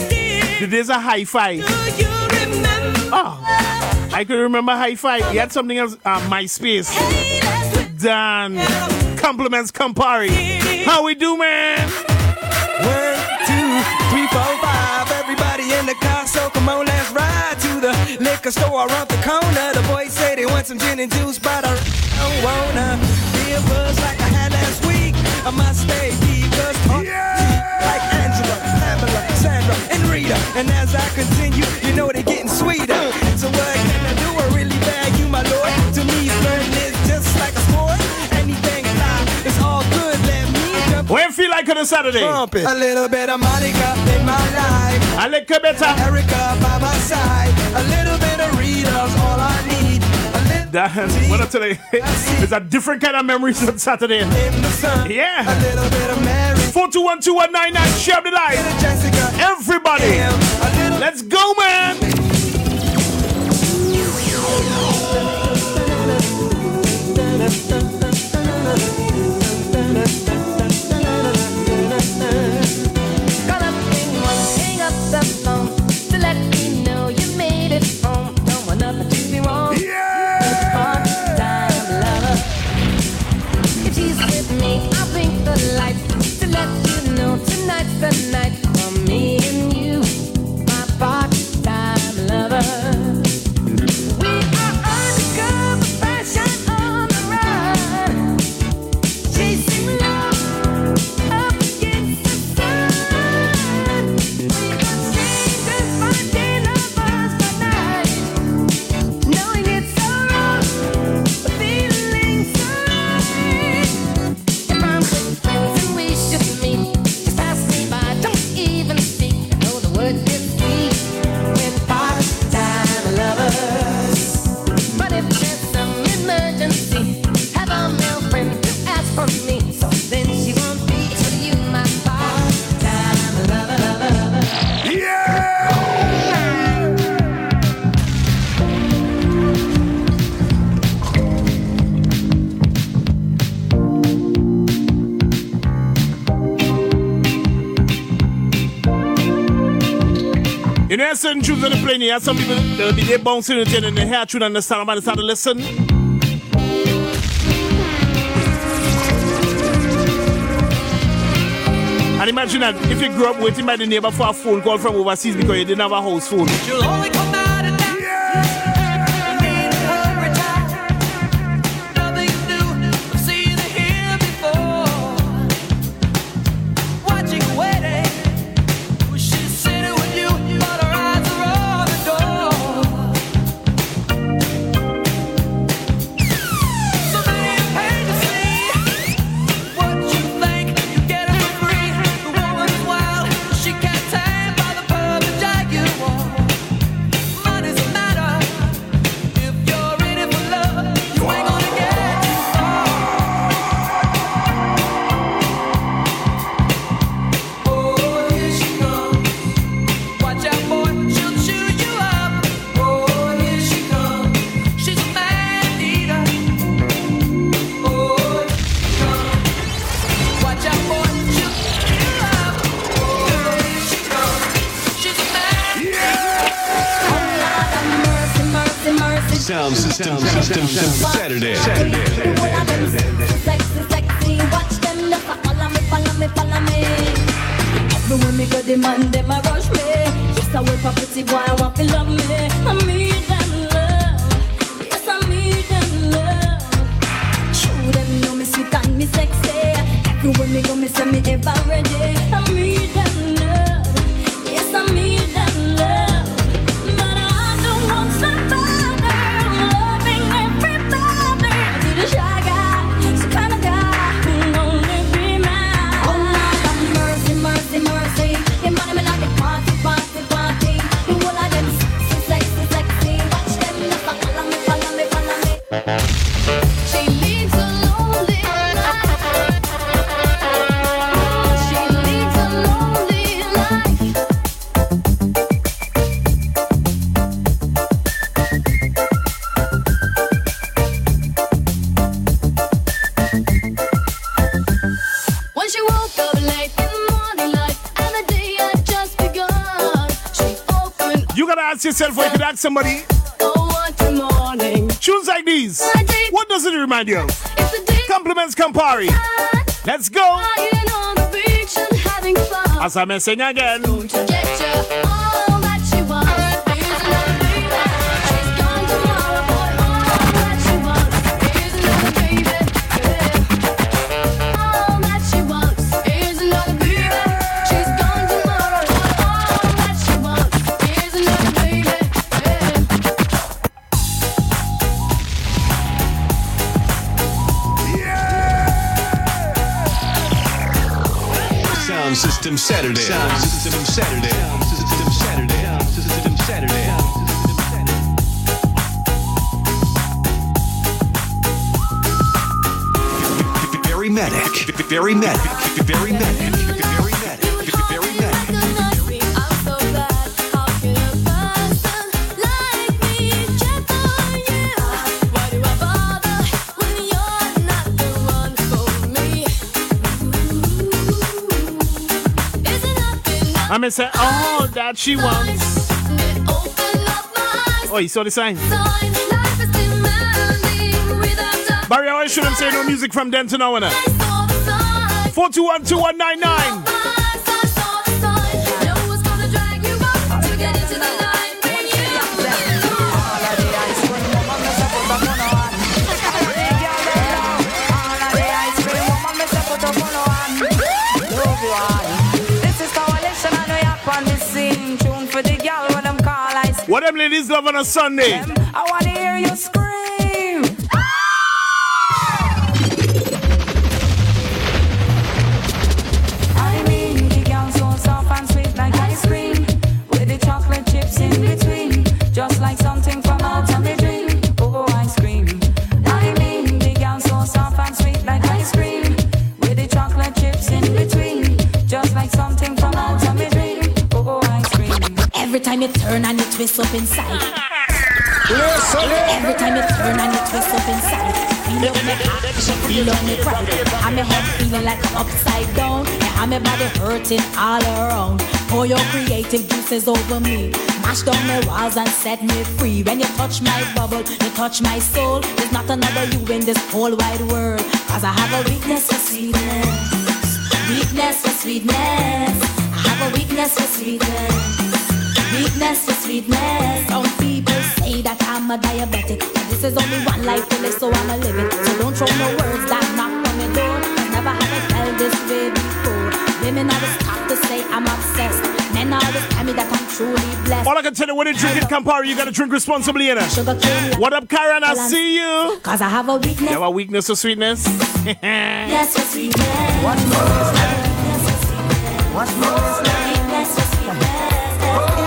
[0.63, 1.61] The a high five.
[3.11, 3.37] Oh,
[4.13, 5.31] I could remember hi5.
[5.31, 6.89] He had something else, uh, MySpace.
[7.99, 8.55] Dan.
[9.17, 10.29] Compliments, Campari.
[10.85, 11.89] How we do, man?
[11.89, 13.69] One, two,
[14.07, 15.11] three, four, five.
[15.11, 19.19] Everybody in the car, so come on, let's ride to the liquor store around the
[19.21, 19.73] corner.
[19.73, 22.97] The boys say they want some gin and juice, but I don't wanna
[23.35, 25.13] be a buzz like I had last week.
[25.45, 29.75] I must stay deep, cause talk like Angela, Pamela, Sandra,
[30.31, 32.95] and And as I continue, you know they're getting sweeter.
[33.35, 34.29] So what can I do?
[34.31, 35.73] I really bag you, my lord.
[35.95, 37.99] To me, flirting is just like a sport.
[38.39, 40.15] Anything fly, it's all good.
[40.23, 42.23] Let me jump When feel like on a Saturday?
[42.23, 42.47] A
[42.79, 45.03] little bit of Monica in my life.
[45.19, 45.91] A little better.
[45.99, 47.51] Erica by my side.
[47.75, 49.99] A little bit of Rita's all I need.
[50.71, 54.19] Dan, what I tell you, it's a different kind of memories on Saturday.
[55.09, 55.43] Yeah.
[56.75, 57.73] A little bit of Mary.
[57.73, 58.57] 4212199, share the light.
[59.39, 60.17] Everybody,
[60.99, 61.99] let's go, man.
[70.25, 70.42] Got
[151.33, 154.07] certain tunes on the plane Yeah, Some people they'll be there bouncing and turning their
[154.07, 155.59] hair tune and the sound man start to listen.
[162.19, 164.77] And imagine that if you grew up waiting by the neighbor for a phone call
[164.77, 166.47] from overseas because you didn't have a house phone.
[229.43, 231.55] Sound System, system, Saturday.
[231.55, 231.99] Saturday.
[238.37, 238.45] Me,
[239.11, 239.83] them a rush me.
[241.23, 242.23] Boy, want to love me.
[242.23, 243.27] I need
[243.73, 244.21] love,
[244.79, 245.69] yes, I need
[246.13, 247.53] love.
[247.53, 249.51] Show them know me sweet and me sexy.
[250.09, 252.15] Everywhere me go, me say me ever ready.
[252.31, 253.02] I need them
[302.63, 303.03] somebody.
[305.01, 305.83] Tunes like these.
[306.31, 307.29] What does it remind you of?
[308.07, 309.09] Compliments Campari.
[309.85, 310.41] Let's go.
[312.81, 313.83] As I'm missing again.
[342.23, 343.01] System Saturday.
[343.01, 344.29] Sound System Saturday.
[344.29, 345.61] Sound System Saturday.
[345.61, 346.83] Sound System Saturday.
[353.83, 354.89] Barry Mattic.
[354.89, 355.85] Barry Mattic.
[355.85, 356.72] Barry Mattic.
[373.83, 375.89] promise her all that she wants.
[377.91, 378.55] Oh, you saw the sign.
[381.89, 383.83] Barry, I shouldn't say no music from Denton Owen.
[383.83, 386.82] 4212199.
[406.93, 408.39] What them ladies love on a Sunday?
[408.39, 409.55] I wanna hear you
[435.63, 437.41] time you turn and you twist up inside.
[439.31, 441.33] Every time you turn and you twist up inside.
[441.63, 443.69] Feel up me action, feel up me pride.
[444.03, 446.05] I'm a head feeling like upside down.
[446.07, 448.41] and I'm a body hurting all around.
[448.67, 450.71] Pour your creative juices over me.
[451.01, 453.01] Mash down my walls and set me free.
[453.03, 455.39] When you touch my bubble, you touch my soul.
[455.39, 457.81] There's not another you in this whole wide world.
[458.07, 460.59] Cause I have a weakness for sweetness.
[460.89, 461.95] Weakness for sweetness.
[461.95, 465.02] I have a weakness for sweetness.
[465.53, 467.07] Weakness for sweetness.
[467.07, 469.39] Some people say that I'm a diabetic.
[469.53, 471.71] But this is only one life to live, so I'ma live it.
[471.85, 473.97] So don't throw no words that knock on the door.
[474.01, 476.29] I never had a felt this way before.
[476.65, 478.65] Women always talk to say I'm obsessed.
[478.97, 480.87] Men always tell me that I'm truly blessed.
[480.89, 484.17] All I can tell you when you drink it, Campari, you gotta drink responsibly, innit?
[484.19, 484.83] What up, Karen?
[484.83, 485.77] I see you.
[485.83, 486.61] Cause I have a weakness.
[486.61, 487.85] You have a weakness for sweetness?
[488.41, 490.03] Yes, for sweetness.
[490.03, 491.13] What more is love?
[492.33, 493.21] What more is love?
[493.29, 494.41] Weakness for sweetness.
[495.19, 495.22] If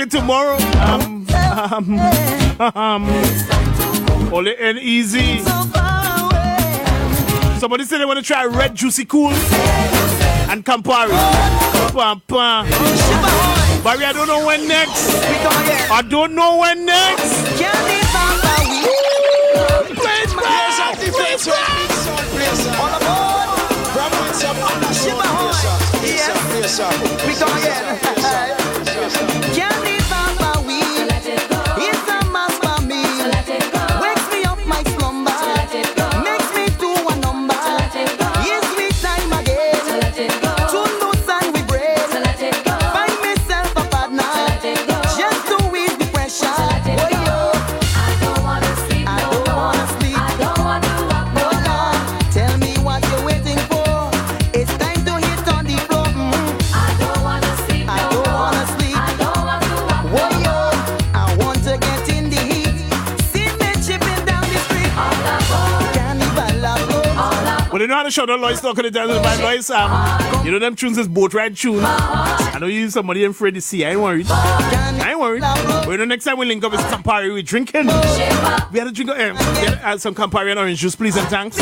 [0.00, 0.56] I'm going back to it tomorrow.
[0.78, 1.26] Um,
[1.74, 1.98] um,
[2.76, 5.38] um, only and easy.
[7.58, 11.10] Somebody said they want to try red juicy cool and Campari.
[11.92, 12.66] Pam, pam.
[13.82, 15.10] Barry, I don't know when next.
[15.90, 17.56] I don't know when next.
[17.56, 17.66] Play
[20.22, 20.96] it back.
[20.98, 21.88] Play it back.
[27.26, 29.47] We come again.
[67.78, 69.68] Well, you know how to show the Lois talking to the my Lois.
[70.44, 71.84] You know them tunes is boat ride tunes.
[71.84, 73.84] I know you somebody in see.
[73.84, 74.26] I ain't worried.
[74.28, 75.42] I ain't worried.
[75.42, 77.86] But you know next time we link up with Campari, we drinking.
[77.86, 81.56] We had to drink of, um, some Campari and orange juice, please and thanks.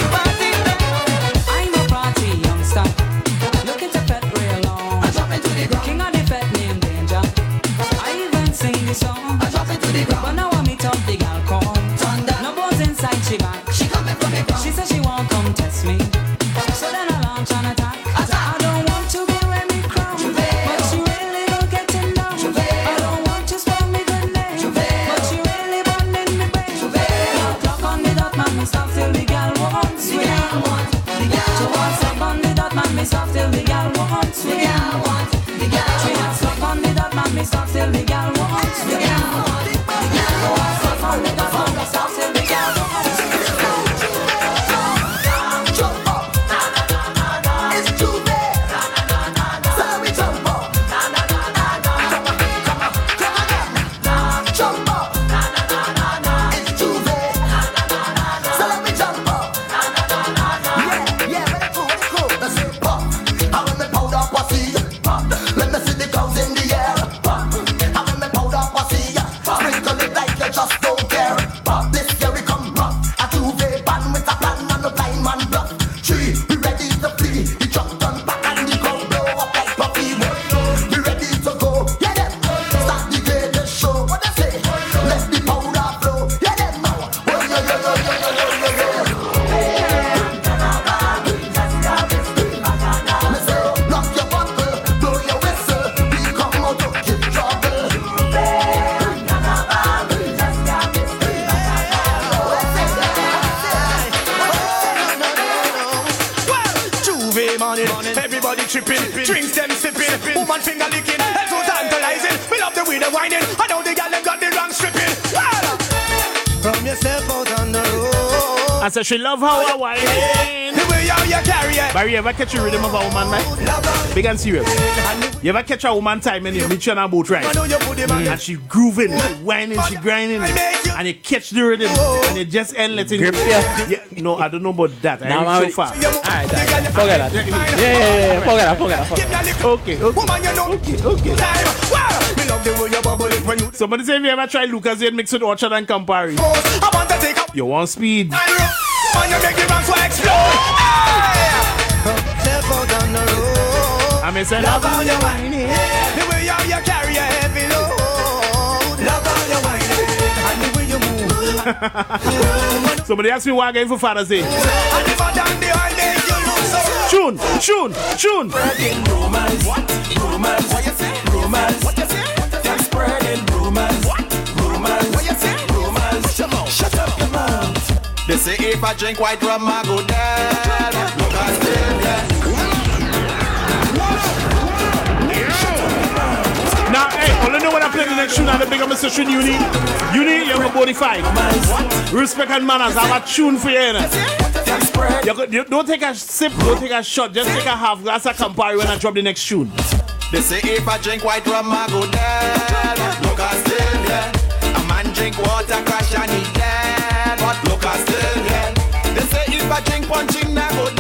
[118.87, 119.97] I said she love how I whine.
[119.99, 121.93] The way how you carry it.
[121.93, 124.15] Barry, you ever catch a rhythm of a woman, man?
[124.15, 124.65] Big and serious.
[125.43, 127.43] You ever catch a woman time and you meet you on a boat ride?
[127.47, 131.89] Mm, and she grooving, she whining, she grinding, and you catch the rhythm,
[132.29, 133.89] and you just end letting Grip, yeah.
[133.89, 134.05] yeah.
[134.23, 135.21] No, I don't know about that.
[135.21, 135.89] I Nah, ain't man, so far.
[135.89, 136.87] Alright, alright.
[136.93, 137.33] Forget that.
[137.35, 138.41] Yeah, yeah, yeah, yeah.
[138.41, 139.65] Forget that, forget that, forget.
[139.65, 140.21] Okay, okay.
[140.21, 140.73] Woman, you know.
[140.75, 141.03] Okay,
[141.35, 142.26] okay.
[142.67, 142.67] Wow.
[142.67, 143.71] Me love the way you bubble it when you.
[143.73, 146.37] Somebody say if you ever try Lucas and mix with Orchard and Campari.
[146.39, 147.55] I want to take up.
[147.55, 148.31] You want speed.
[148.31, 148.41] Man,
[149.31, 150.53] you make the ranks explode.
[152.41, 154.23] Step out on the road.
[154.25, 155.53] I may say Love how you whining.
[155.53, 159.01] The way how you carry your heavy load.
[159.07, 160.09] Love how you whining.
[160.47, 161.17] And the way you move.
[163.07, 164.43] Somebody asked me why I gave for Father's Day.
[164.43, 165.97] And the mother and the oil
[166.27, 166.79] you look so
[167.11, 168.51] Tune, tune, tune.
[168.51, 169.65] Spreading rumors.
[169.65, 169.85] What?
[170.19, 170.67] Rumors.
[170.73, 171.13] What you say?
[171.31, 171.83] Rumors.
[171.85, 172.36] What you say?
[176.37, 176.69] Shut up.
[176.69, 178.27] Shut up your mouth.
[178.29, 180.93] They say if I drink white rum, I go dead.
[181.17, 182.29] Look, I still dead.
[186.93, 189.09] Now, hey, only know when I play the next tune, I'm the bigger Mr.
[189.09, 189.57] Tune Uni.
[190.13, 191.25] Uni, you're a body fight.
[192.13, 192.99] Respect and manners.
[192.99, 193.81] I have a tune for you.
[193.81, 195.47] you.
[195.47, 197.33] You, you don't take a sip, don't take a shot.
[197.33, 199.73] Just take a half glass of Campari when I drop the next tune.
[200.31, 203.16] They say if I drink white rum, I go dead.
[205.31, 207.39] Drink water, crash and he dead.
[207.41, 208.77] But look, I still dead.
[209.17, 210.96] They say if I drink punching, I go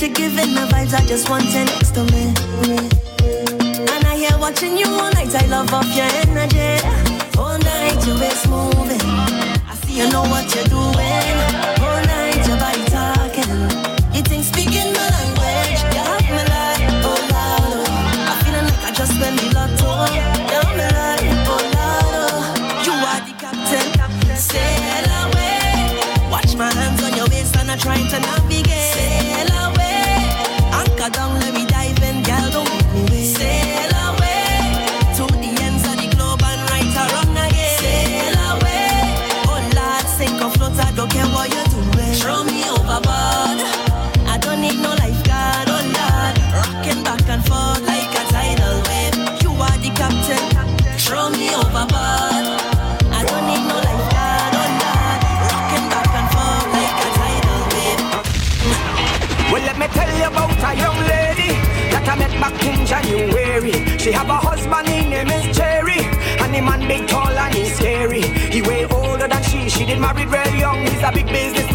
[0.00, 2.32] you're giving the vibes, I just want you next to me.
[3.92, 6.80] And I hear watching you all night, I love off your energy.
[7.38, 9.00] All night, your waist moving.
[9.00, 10.89] I see you know what you're doing.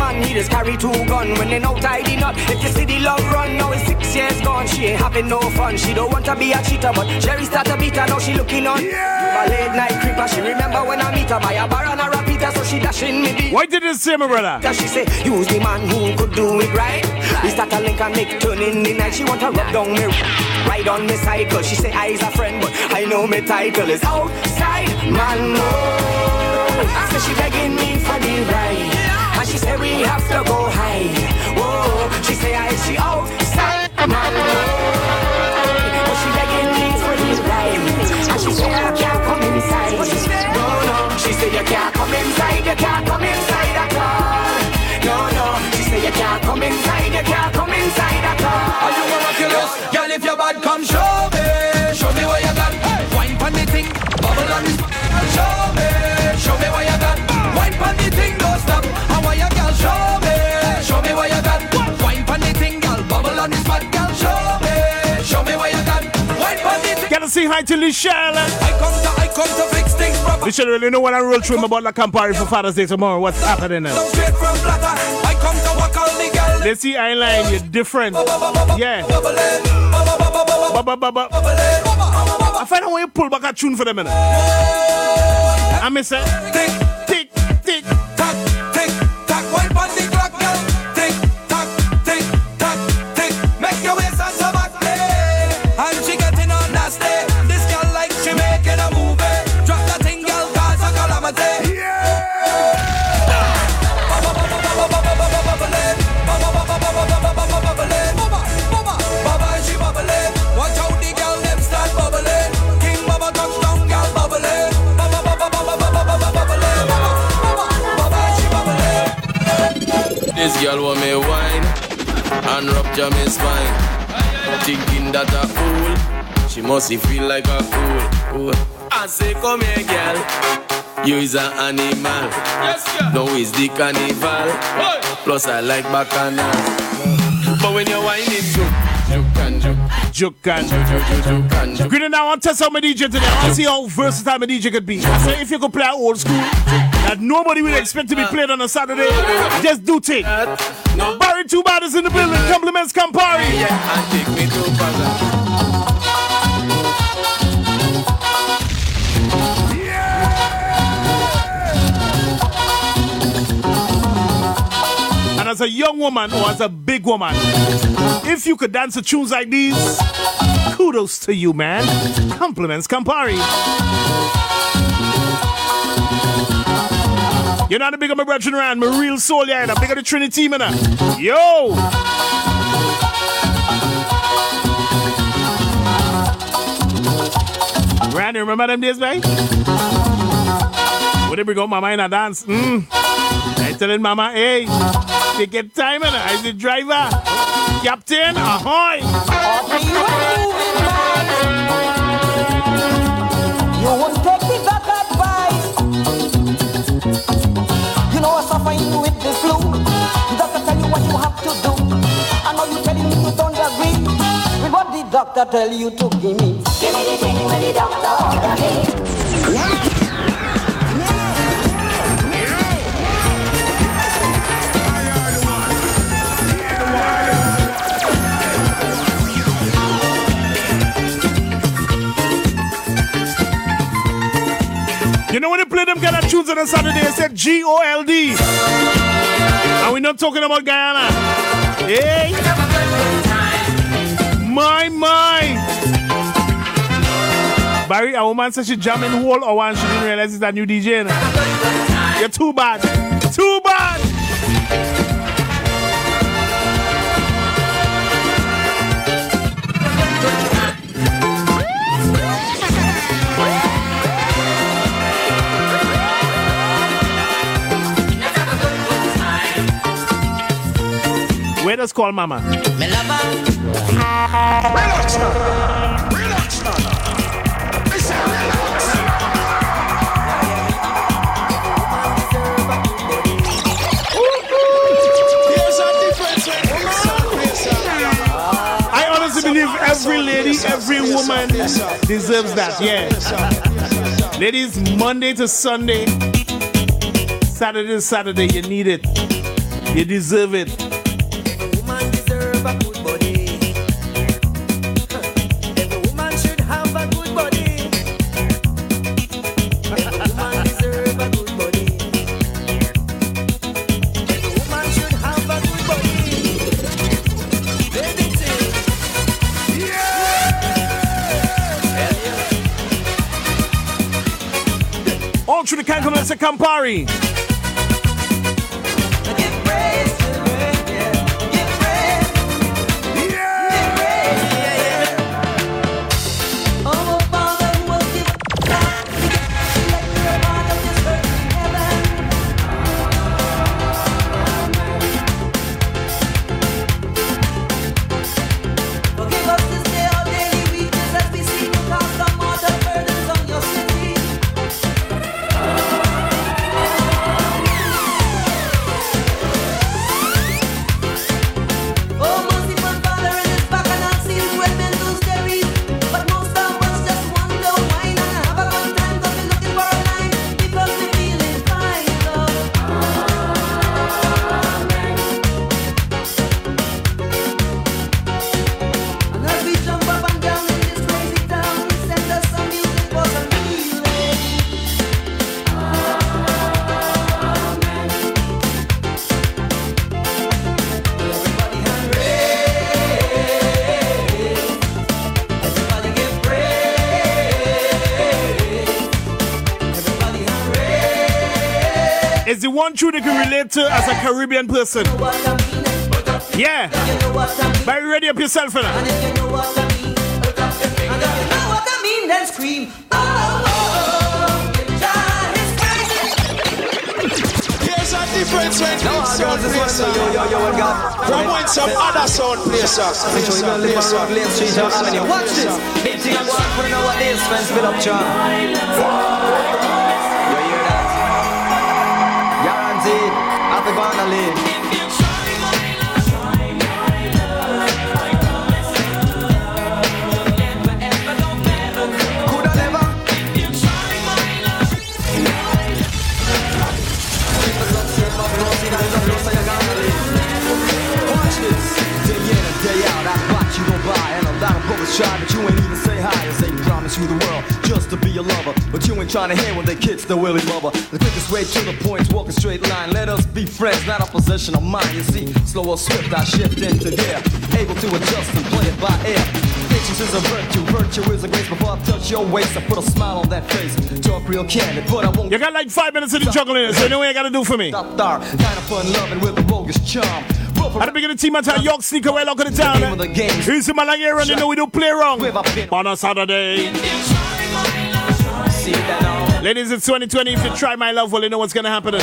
[0.05, 0.23] Businessman.
[0.23, 2.35] He just carry two gun when they no tidy nut.
[2.37, 4.67] If you see the love run, now it's six years gone.
[4.67, 5.77] She ain't having no fun.
[5.77, 8.07] She don't want to be a cheater, but Jerry start to beat her.
[8.07, 8.83] Now she looking on.
[8.83, 9.45] Yeah.
[9.45, 10.27] A late night creeper.
[10.27, 13.21] She remember when I meet her by a bar and a repeater, so she dashing
[13.21, 13.53] me beat.
[13.53, 14.59] Why did you say, my brother?
[14.61, 17.05] That she say, use the man who could do it right.
[17.43, 19.13] We start a link and make turn in the night.
[19.13, 20.05] She want to rub down me,
[20.67, 21.61] ride on me cycle.
[21.61, 25.53] She say I's a friend, but I know me title is outside man.
[25.53, 25.69] No,
[26.79, 28.35] I say she begging me for the
[29.65, 31.09] say we have to go high.
[31.57, 34.33] Whoa, she say I she outside man.
[35.95, 37.85] No, but she begging me for the ride,
[38.31, 39.97] and she say I can't come inside.
[40.57, 44.61] No, no, she say you can't come inside, you can't come inside at all.
[45.07, 48.85] No, no, she say you can't come inside, you can't come inside at all.
[48.85, 49.71] Are you miraculous?
[49.93, 50.83] Girl, if you're bad, come.
[50.85, 51.04] Show
[67.35, 68.33] say hi to Michelle.
[68.37, 68.47] I
[68.79, 70.45] come to, I come to fix things proper.
[70.45, 73.19] Michelle really know what I roll through about La Campari for Father's Day tomorrow.
[73.19, 73.93] What's happening now?
[73.93, 74.33] Down straight.
[74.33, 76.59] I come to walk all the girl.
[76.63, 78.15] They see I line, you're different.
[78.77, 79.05] Yeah.
[82.57, 83.99] I find out when you pull back a tune for them.
[83.99, 86.23] I miss it.
[86.53, 86.71] Tick,
[87.05, 87.29] tick,
[87.63, 87.83] tick,
[120.75, 121.65] girl want me wine
[122.53, 123.73] and rupture me spine.
[124.63, 128.53] Thinking that a fool, she must feel like a fool.
[128.91, 131.05] I say, come here, girl.
[131.05, 132.29] You is an animal.
[132.65, 133.11] Yes, yeah.
[133.13, 134.51] No, it's the carnival.
[134.79, 134.99] Hey.
[135.23, 136.51] Plus, I like bacchanal.
[137.61, 138.67] But when you're whining, juke,
[139.07, 139.95] juke and juke.
[140.15, 143.19] Juke and I want to test out my DJ today.
[143.19, 144.99] I want to see how versatile my DJ could be.
[144.99, 146.41] I say, if you could play old school,
[147.15, 149.07] that nobody would expect to be played on a Saturday,
[149.61, 150.25] just do take.
[150.25, 152.39] Barry Two Batters in the building.
[152.51, 153.45] Compliments Campari.
[153.53, 154.65] Yeah, and take me to
[165.39, 167.33] And as a young woman or as a big woman,
[168.25, 170.01] if you could dance to tunes like these,
[170.73, 171.85] kudos to you, man.
[172.37, 173.39] Compliments Campari.
[177.67, 179.95] You know the big of my brethren around, my real soul, yeah, the big of
[179.95, 180.59] the Trinity, man.
[181.19, 181.73] Yo!
[188.15, 189.21] Randy, remember them days, man?
[191.29, 192.45] Would they bring out mama in a dance?
[192.45, 192.85] Mm.
[192.91, 194.67] I telling mama, hey,
[195.35, 197.09] take your time, and I the driver.
[197.83, 199.01] Captain, ahoy!
[215.15, 216.61] Doctor tell you to give me.
[216.81, 218.71] Give me the thing when the doctor order me.
[235.33, 237.77] You know when they play them of tunes on a Saturday, they said G O
[237.77, 238.35] L D.
[238.35, 241.09] And we're not talking about Guyana.
[241.87, 242.64] Hey!
[244.55, 245.41] My, my!
[247.89, 250.65] Barry, a woman said she jamming whole or one, she didn't realize it's a new
[250.65, 251.05] DJ.
[251.05, 252.19] now.
[252.21, 252.81] You're too bad.
[253.33, 253.99] Too bad!
[271.65, 273.54] Where does call mama?
[273.91, 275.29] Relax now.
[276.11, 276.73] Relax now.
[277.87, 278.95] I relax.
[288.91, 291.49] I honestly believe every lady, every woman
[292.07, 292.79] deserves that.
[292.81, 293.09] Yeah.
[294.39, 296.05] Ladies, Monday to Sunday,
[297.43, 299.05] Saturday to Saturday, you need it.
[299.95, 300.84] You deserve it.
[326.37, 327.34] Canconese
[402.85, 405.05] It's one truth they can relate to as a Caribbean person.
[406.53, 406.85] Yeah.
[407.83, 408.93] Barry, ready up yourself for that.
[409.01, 409.73] You know what
[411.81, 412.27] I mean?
[412.27, 412.93] Then scream.
[413.09, 413.17] Oh,
[413.65, 413.89] oh,
[414.45, 415.09] oh,
[417.81, 420.85] Here's a difference whence went No, this sound girls, this place, one, yo, yo, yo.
[421.25, 422.97] From whence some other sound place,
[423.33, 424.45] Make sure you don't live on Rock Lane
[424.93, 425.25] Avenue.
[425.25, 425.73] Watch this.
[426.05, 429.44] Big thing I'm going for know what this friends fill up, John.
[433.95, 434.74] Happy Barna
[459.29, 460.91] Trying to hear when they kids the willy lover.
[461.11, 463.11] The quickest way to the point is walk a straight line.
[463.11, 465.13] Let us be friends, not a possession of mine.
[465.13, 467.41] You see, slow or swift, I shift into gear,
[467.77, 469.43] able to adjust and play it by ear.
[469.89, 471.67] Patience is a virtue, virtue is a grace.
[471.67, 473.95] Before I touch your waist, I put a smile on that face.
[474.21, 475.51] Talk real candid, but I won't.
[475.51, 477.65] You got like five minutes of the juggling, so you know what you gotta do
[477.65, 477.89] for me.
[477.89, 480.45] Stop there, kind of fun loving with a bogus charm.
[480.95, 483.19] At the beginning of the team, I tell York sneak away, lock of the town.
[483.69, 485.43] Easy man like and you know we don't play wrong.
[485.91, 487.14] On a Saturday.
[488.93, 490.53] Ladies, it's 2020.
[490.53, 492.13] If you try my love, well, you know what's gonna happen.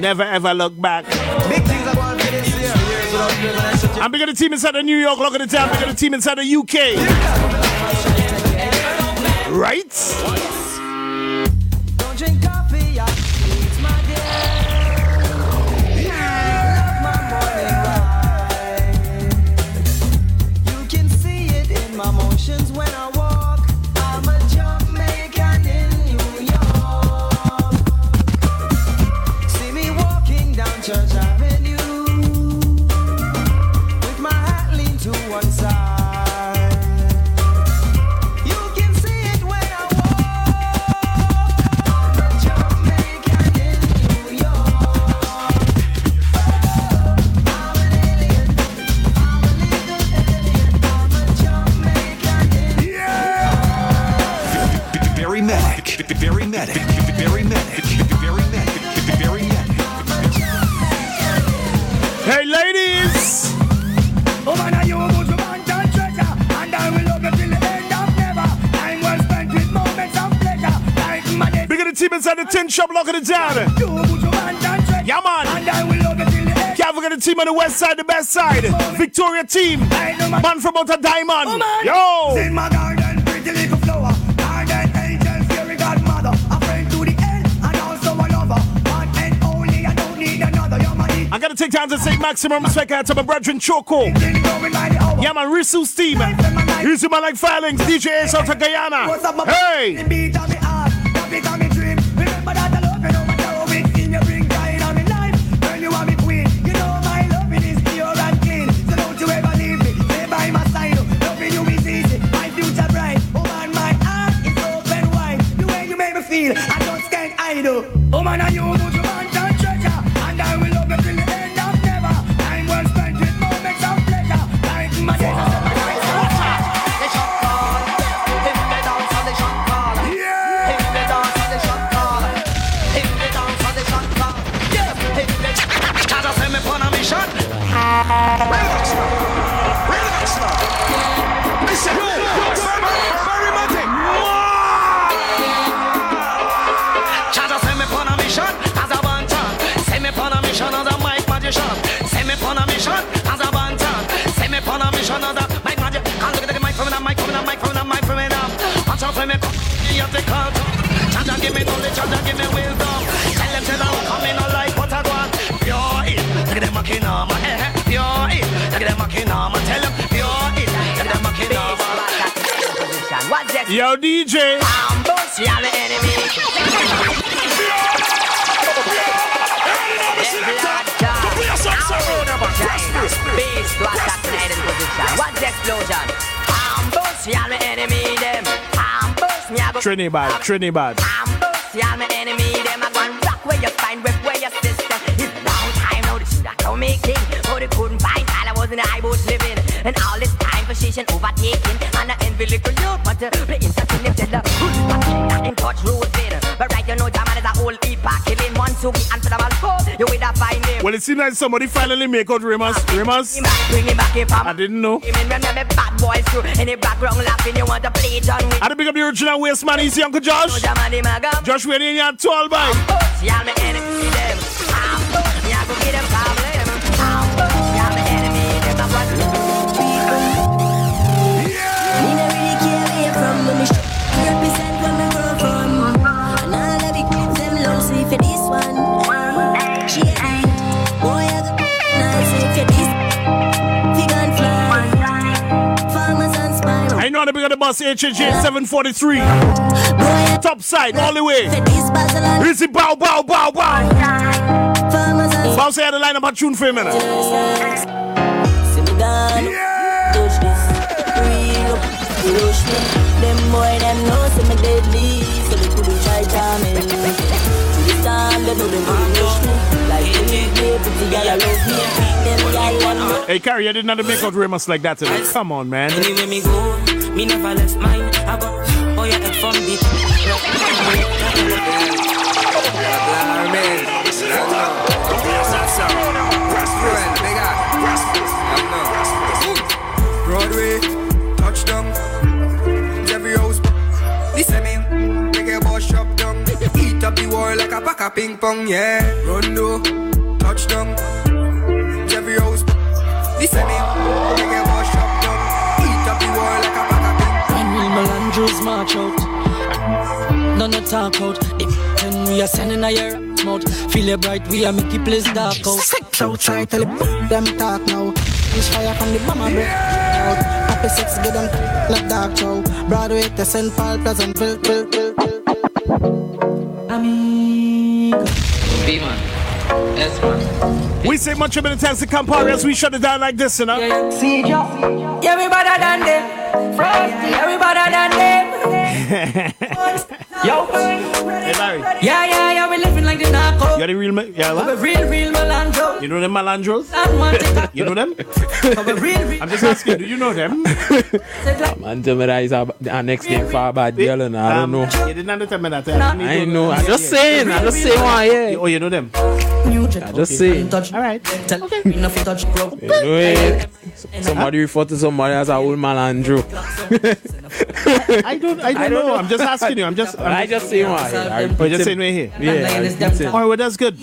[0.00, 1.04] Never ever look back.
[1.04, 2.60] Big things are going for this year.
[2.60, 4.96] Years without fear, when I shut you I'm big of the team inside of New
[4.96, 5.68] York, look at the town.
[5.70, 6.96] Big of the team inside of UK.
[9.50, 10.59] Right?
[72.00, 73.56] Team inside the tin shop, lock of the town.
[75.04, 75.46] Yeah, man.
[75.48, 76.74] And I will love you the.
[76.74, 78.64] Can't forget the team on the west side, the best side.
[78.96, 79.80] Victoria team.
[79.80, 81.60] Man from out Diamond.
[81.62, 82.40] Oh Yo!
[82.40, 84.14] in my garden, pretty little flower.
[84.36, 86.32] Garden angel, fairy godmother.
[86.50, 88.60] A friend to the end, and also a lover.
[88.88, 90.78] One I don't need another.
[90.80, 94.06] You're I gotta take time to say maximum respect out to my brethren Choco.
[94.06, 96.18] Yeah, man, Risu's team.
[96.82, 99.06] Easy man like filings, DJ Ace out of Guyana.
[99.44, 100.59] Hey!
[118.20, 119.88] Oh man, are you good, you man, and treasure.
[119.88, 122.12] And I will love you till the end of never.
[122.36, 124.44] Time well spent with moments of pleasure.
[124.60, 125.16] Like my
[136.06, 136.52] Chacha send
[173.70, 174.58] Yo, DJ.
[174.58, 175.60] In position.
[186.98, 188.42] What's the enemy, them.
[188.74, 190.98] Ambush, me I go Trinidad, Trinidad.
[190.98, 192.82] ambush, y'all my enemy, them.
[192.82, 194.98] I go and rock where you find, rip where your sister.
[195.14, 196.02] It's long time
[196.42, 196.74] now,
[197.06, 197.14] king.
[197.70, 199.58] Couldn't find I was in the high bush living.
[199.84, 200.50] And all this time
[201.14, 201.78] overtaking.
[201.98, 205.54] And I envy little youth, but uh, play instant them tell the who's not in
[205.54, 206.40] touch rules in.
[206.58, 208.54] But right, you know, Jaman is a whole heap of killing.
[208.54, 210.82] One to be and for the go, you with a fine name.
[210.82, 212.76] Well, it seems like somebody finally make out Remus.
[212.94, 213.40] Remus?
[213.70, 214.98] Bring him back if I'm I didn't know.
[215.00, 216.40] Him bad boys too.
[216.60, 218.62] In the background laughing, you want to play John Wick.
[218.62, 220.62] I the big up the original waste man, easy Uncle Josh.
[221.42, 222.66] Josh, we're in your 12 by.
[223.22, 224.49] Y'all my enemy, them.
[247.60, 249.18] Bus HHJ 743.
[250.40, 251.44] Top side, all the way.
[252.48, 253.88] Is it bow, bow, bow, bow?
[255.56, 256.94] Bow say I had line about tune for a minute.
[256.94, 259.44] See me gone,
[260.16, 260.62] touch this,
[261.20, 261.84] real up,
[262.24, 262.80] push me.
[263.20, 266.80] Them boy them know see me deadly, so they couldn't try jamming.
[266.80, 266.86] To
[267.84, 269.52] the time they know they couldn't rush me.
[269.90, 271.76] Like any day, pretty girl I love me.
[272.24, 273.26] Them girl them.
[273.26, 275.22] Hey, Carrie, you did not make out Remus like that today.
[275.30, 275.92] Come on, man.
[275.92, 276.80] Anywhere me go,
[277.14, 278.02] me never left mine.
[278.26, 278.52] I got
[278.98, 279.76] oh yeah, head from the
[290.30, 290.78] Broadway,
[291.36, 291.86] touchdown.
[293.10, 293.60] Every house,
[294.34, 294.76] listen me.
[295.32, 296.36] Make a boss shop down.
[296.78, 299.02] Eat up the wall like a pack of ping pong, yeah.
[299.26, 299.80] Rondo,
[300.38, 300.94] touchdown.
[302.12, 302.62] Every house,
[303.40, 303.76] listen me.
[304.38, 304.99] Make a boss shop
[308.62, 309.16] march out,
[310.58, 311.40] none of talk out.
[311.58, 313.92] The ten we are sending a your mouth.
[313.92, 315.78] Feel it bright, we are make the place dark out.
[315.78, 318.12] Sex outside, tell the them talk now.
[318.12, 320.42] Push fire from the bomber break out.
[320.70, 321.48] Happy sex, get them
[321.90, 322.62] like dark show.
[322.88, 323.72] Broadway to St.
[323.76, 325.40] Paul, Pleasantville, Ville, Ville, Ville.
[326.90, 328.24] Amigo.
[328.86, 329.18] B-man.
[329.98, 331.06] S man.
[331.06, 333.58] We say much of the times to Campari as we shut it down like this,
[333.60, 334.10] you know?
[334.10, 334.66] See ya.
[335.22, 336.22] Yeah, we better than them.
[336.76, 338.39] Frosty, yeah, we better than them.
[339.60, 340.26] right?
[340.44, 340.66] Yo.
[340.72, 341.80] Hey, Larry.
[342.02, 343.76] Yeah, yeah, yeah, we living like the narco.
[343.76, 346.00] You are the real, ma- yeah, I'm a real, real Malandro.
[346.00, 346.88] You know them Malandros?
[346.90, 348.14] That one take a- You know them?
[348.78, 349.42] I'm a real, real.
[349.42, 350.62] I'm just asking, do you know them?
[350.62, 354.60] Man, tell me that is our, our next name for a bad girl, and I
[354.60, 354.84] don't know.
[354.84, 355.88] Um, You didn't understand me that.
[355.88, 356.70] I know.
[356.70, 357.50] I'm just saying.
[357.50, 358.56] I'm just saying why, yeah.
[358.58, 359.10] Oh, you know them?
[359.14, 360.68] I just saying.
[360.70, 360.92] Touch.
[360.92, 361.22] All right.
[361.24, 362.76] Tell me nothing touch, bro.
[362.80, 363.68] You know it.
[364.22, 366.42] Somebody refer to somebody as a old Malandro.
[368.24, 369.16] I don't, I don't, know.
[369.16, 369.84] I'm just asking you.
[369.84, 370.16] I'm just.
[370.30, 371.10] I'm I just saying why.
[371.10, 372.32] I Oh, put just him- saying we're here.
[372.40, 373.26] Yeah, I.
[373.26, 373.98] All right, well, that's good.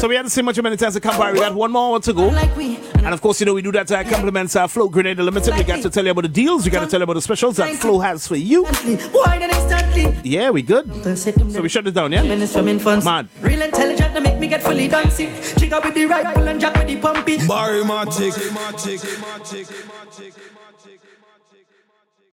[0.00, 1.32] So we had to say much of many times to come by.
[1.32, 2.28] We got one more one to go.
[2.28, 5.54] And of course, you know, we do that to our compliments our Flow Grenada Limited.
[5.56, 6.64] We got to tell you about the deals.
[6.64, 8.64] We got to tell you about the specials that Flow has for you.
[8.64, 10.14] Why then instantly?
[10.28, 10.86] Yeah, we good.
[11.52, 12.22] So we shut it down, yeah?
[12.22, 13.04] Minutes from infants.
[13.04, 13.28] Man.
[13.40, 15.32] Real intelligent, they make me get fully dancing.
[15.58, 17.38] Chica with the rifle and jack with the pumpy.
[17.48, 18.34] Barry Mattic.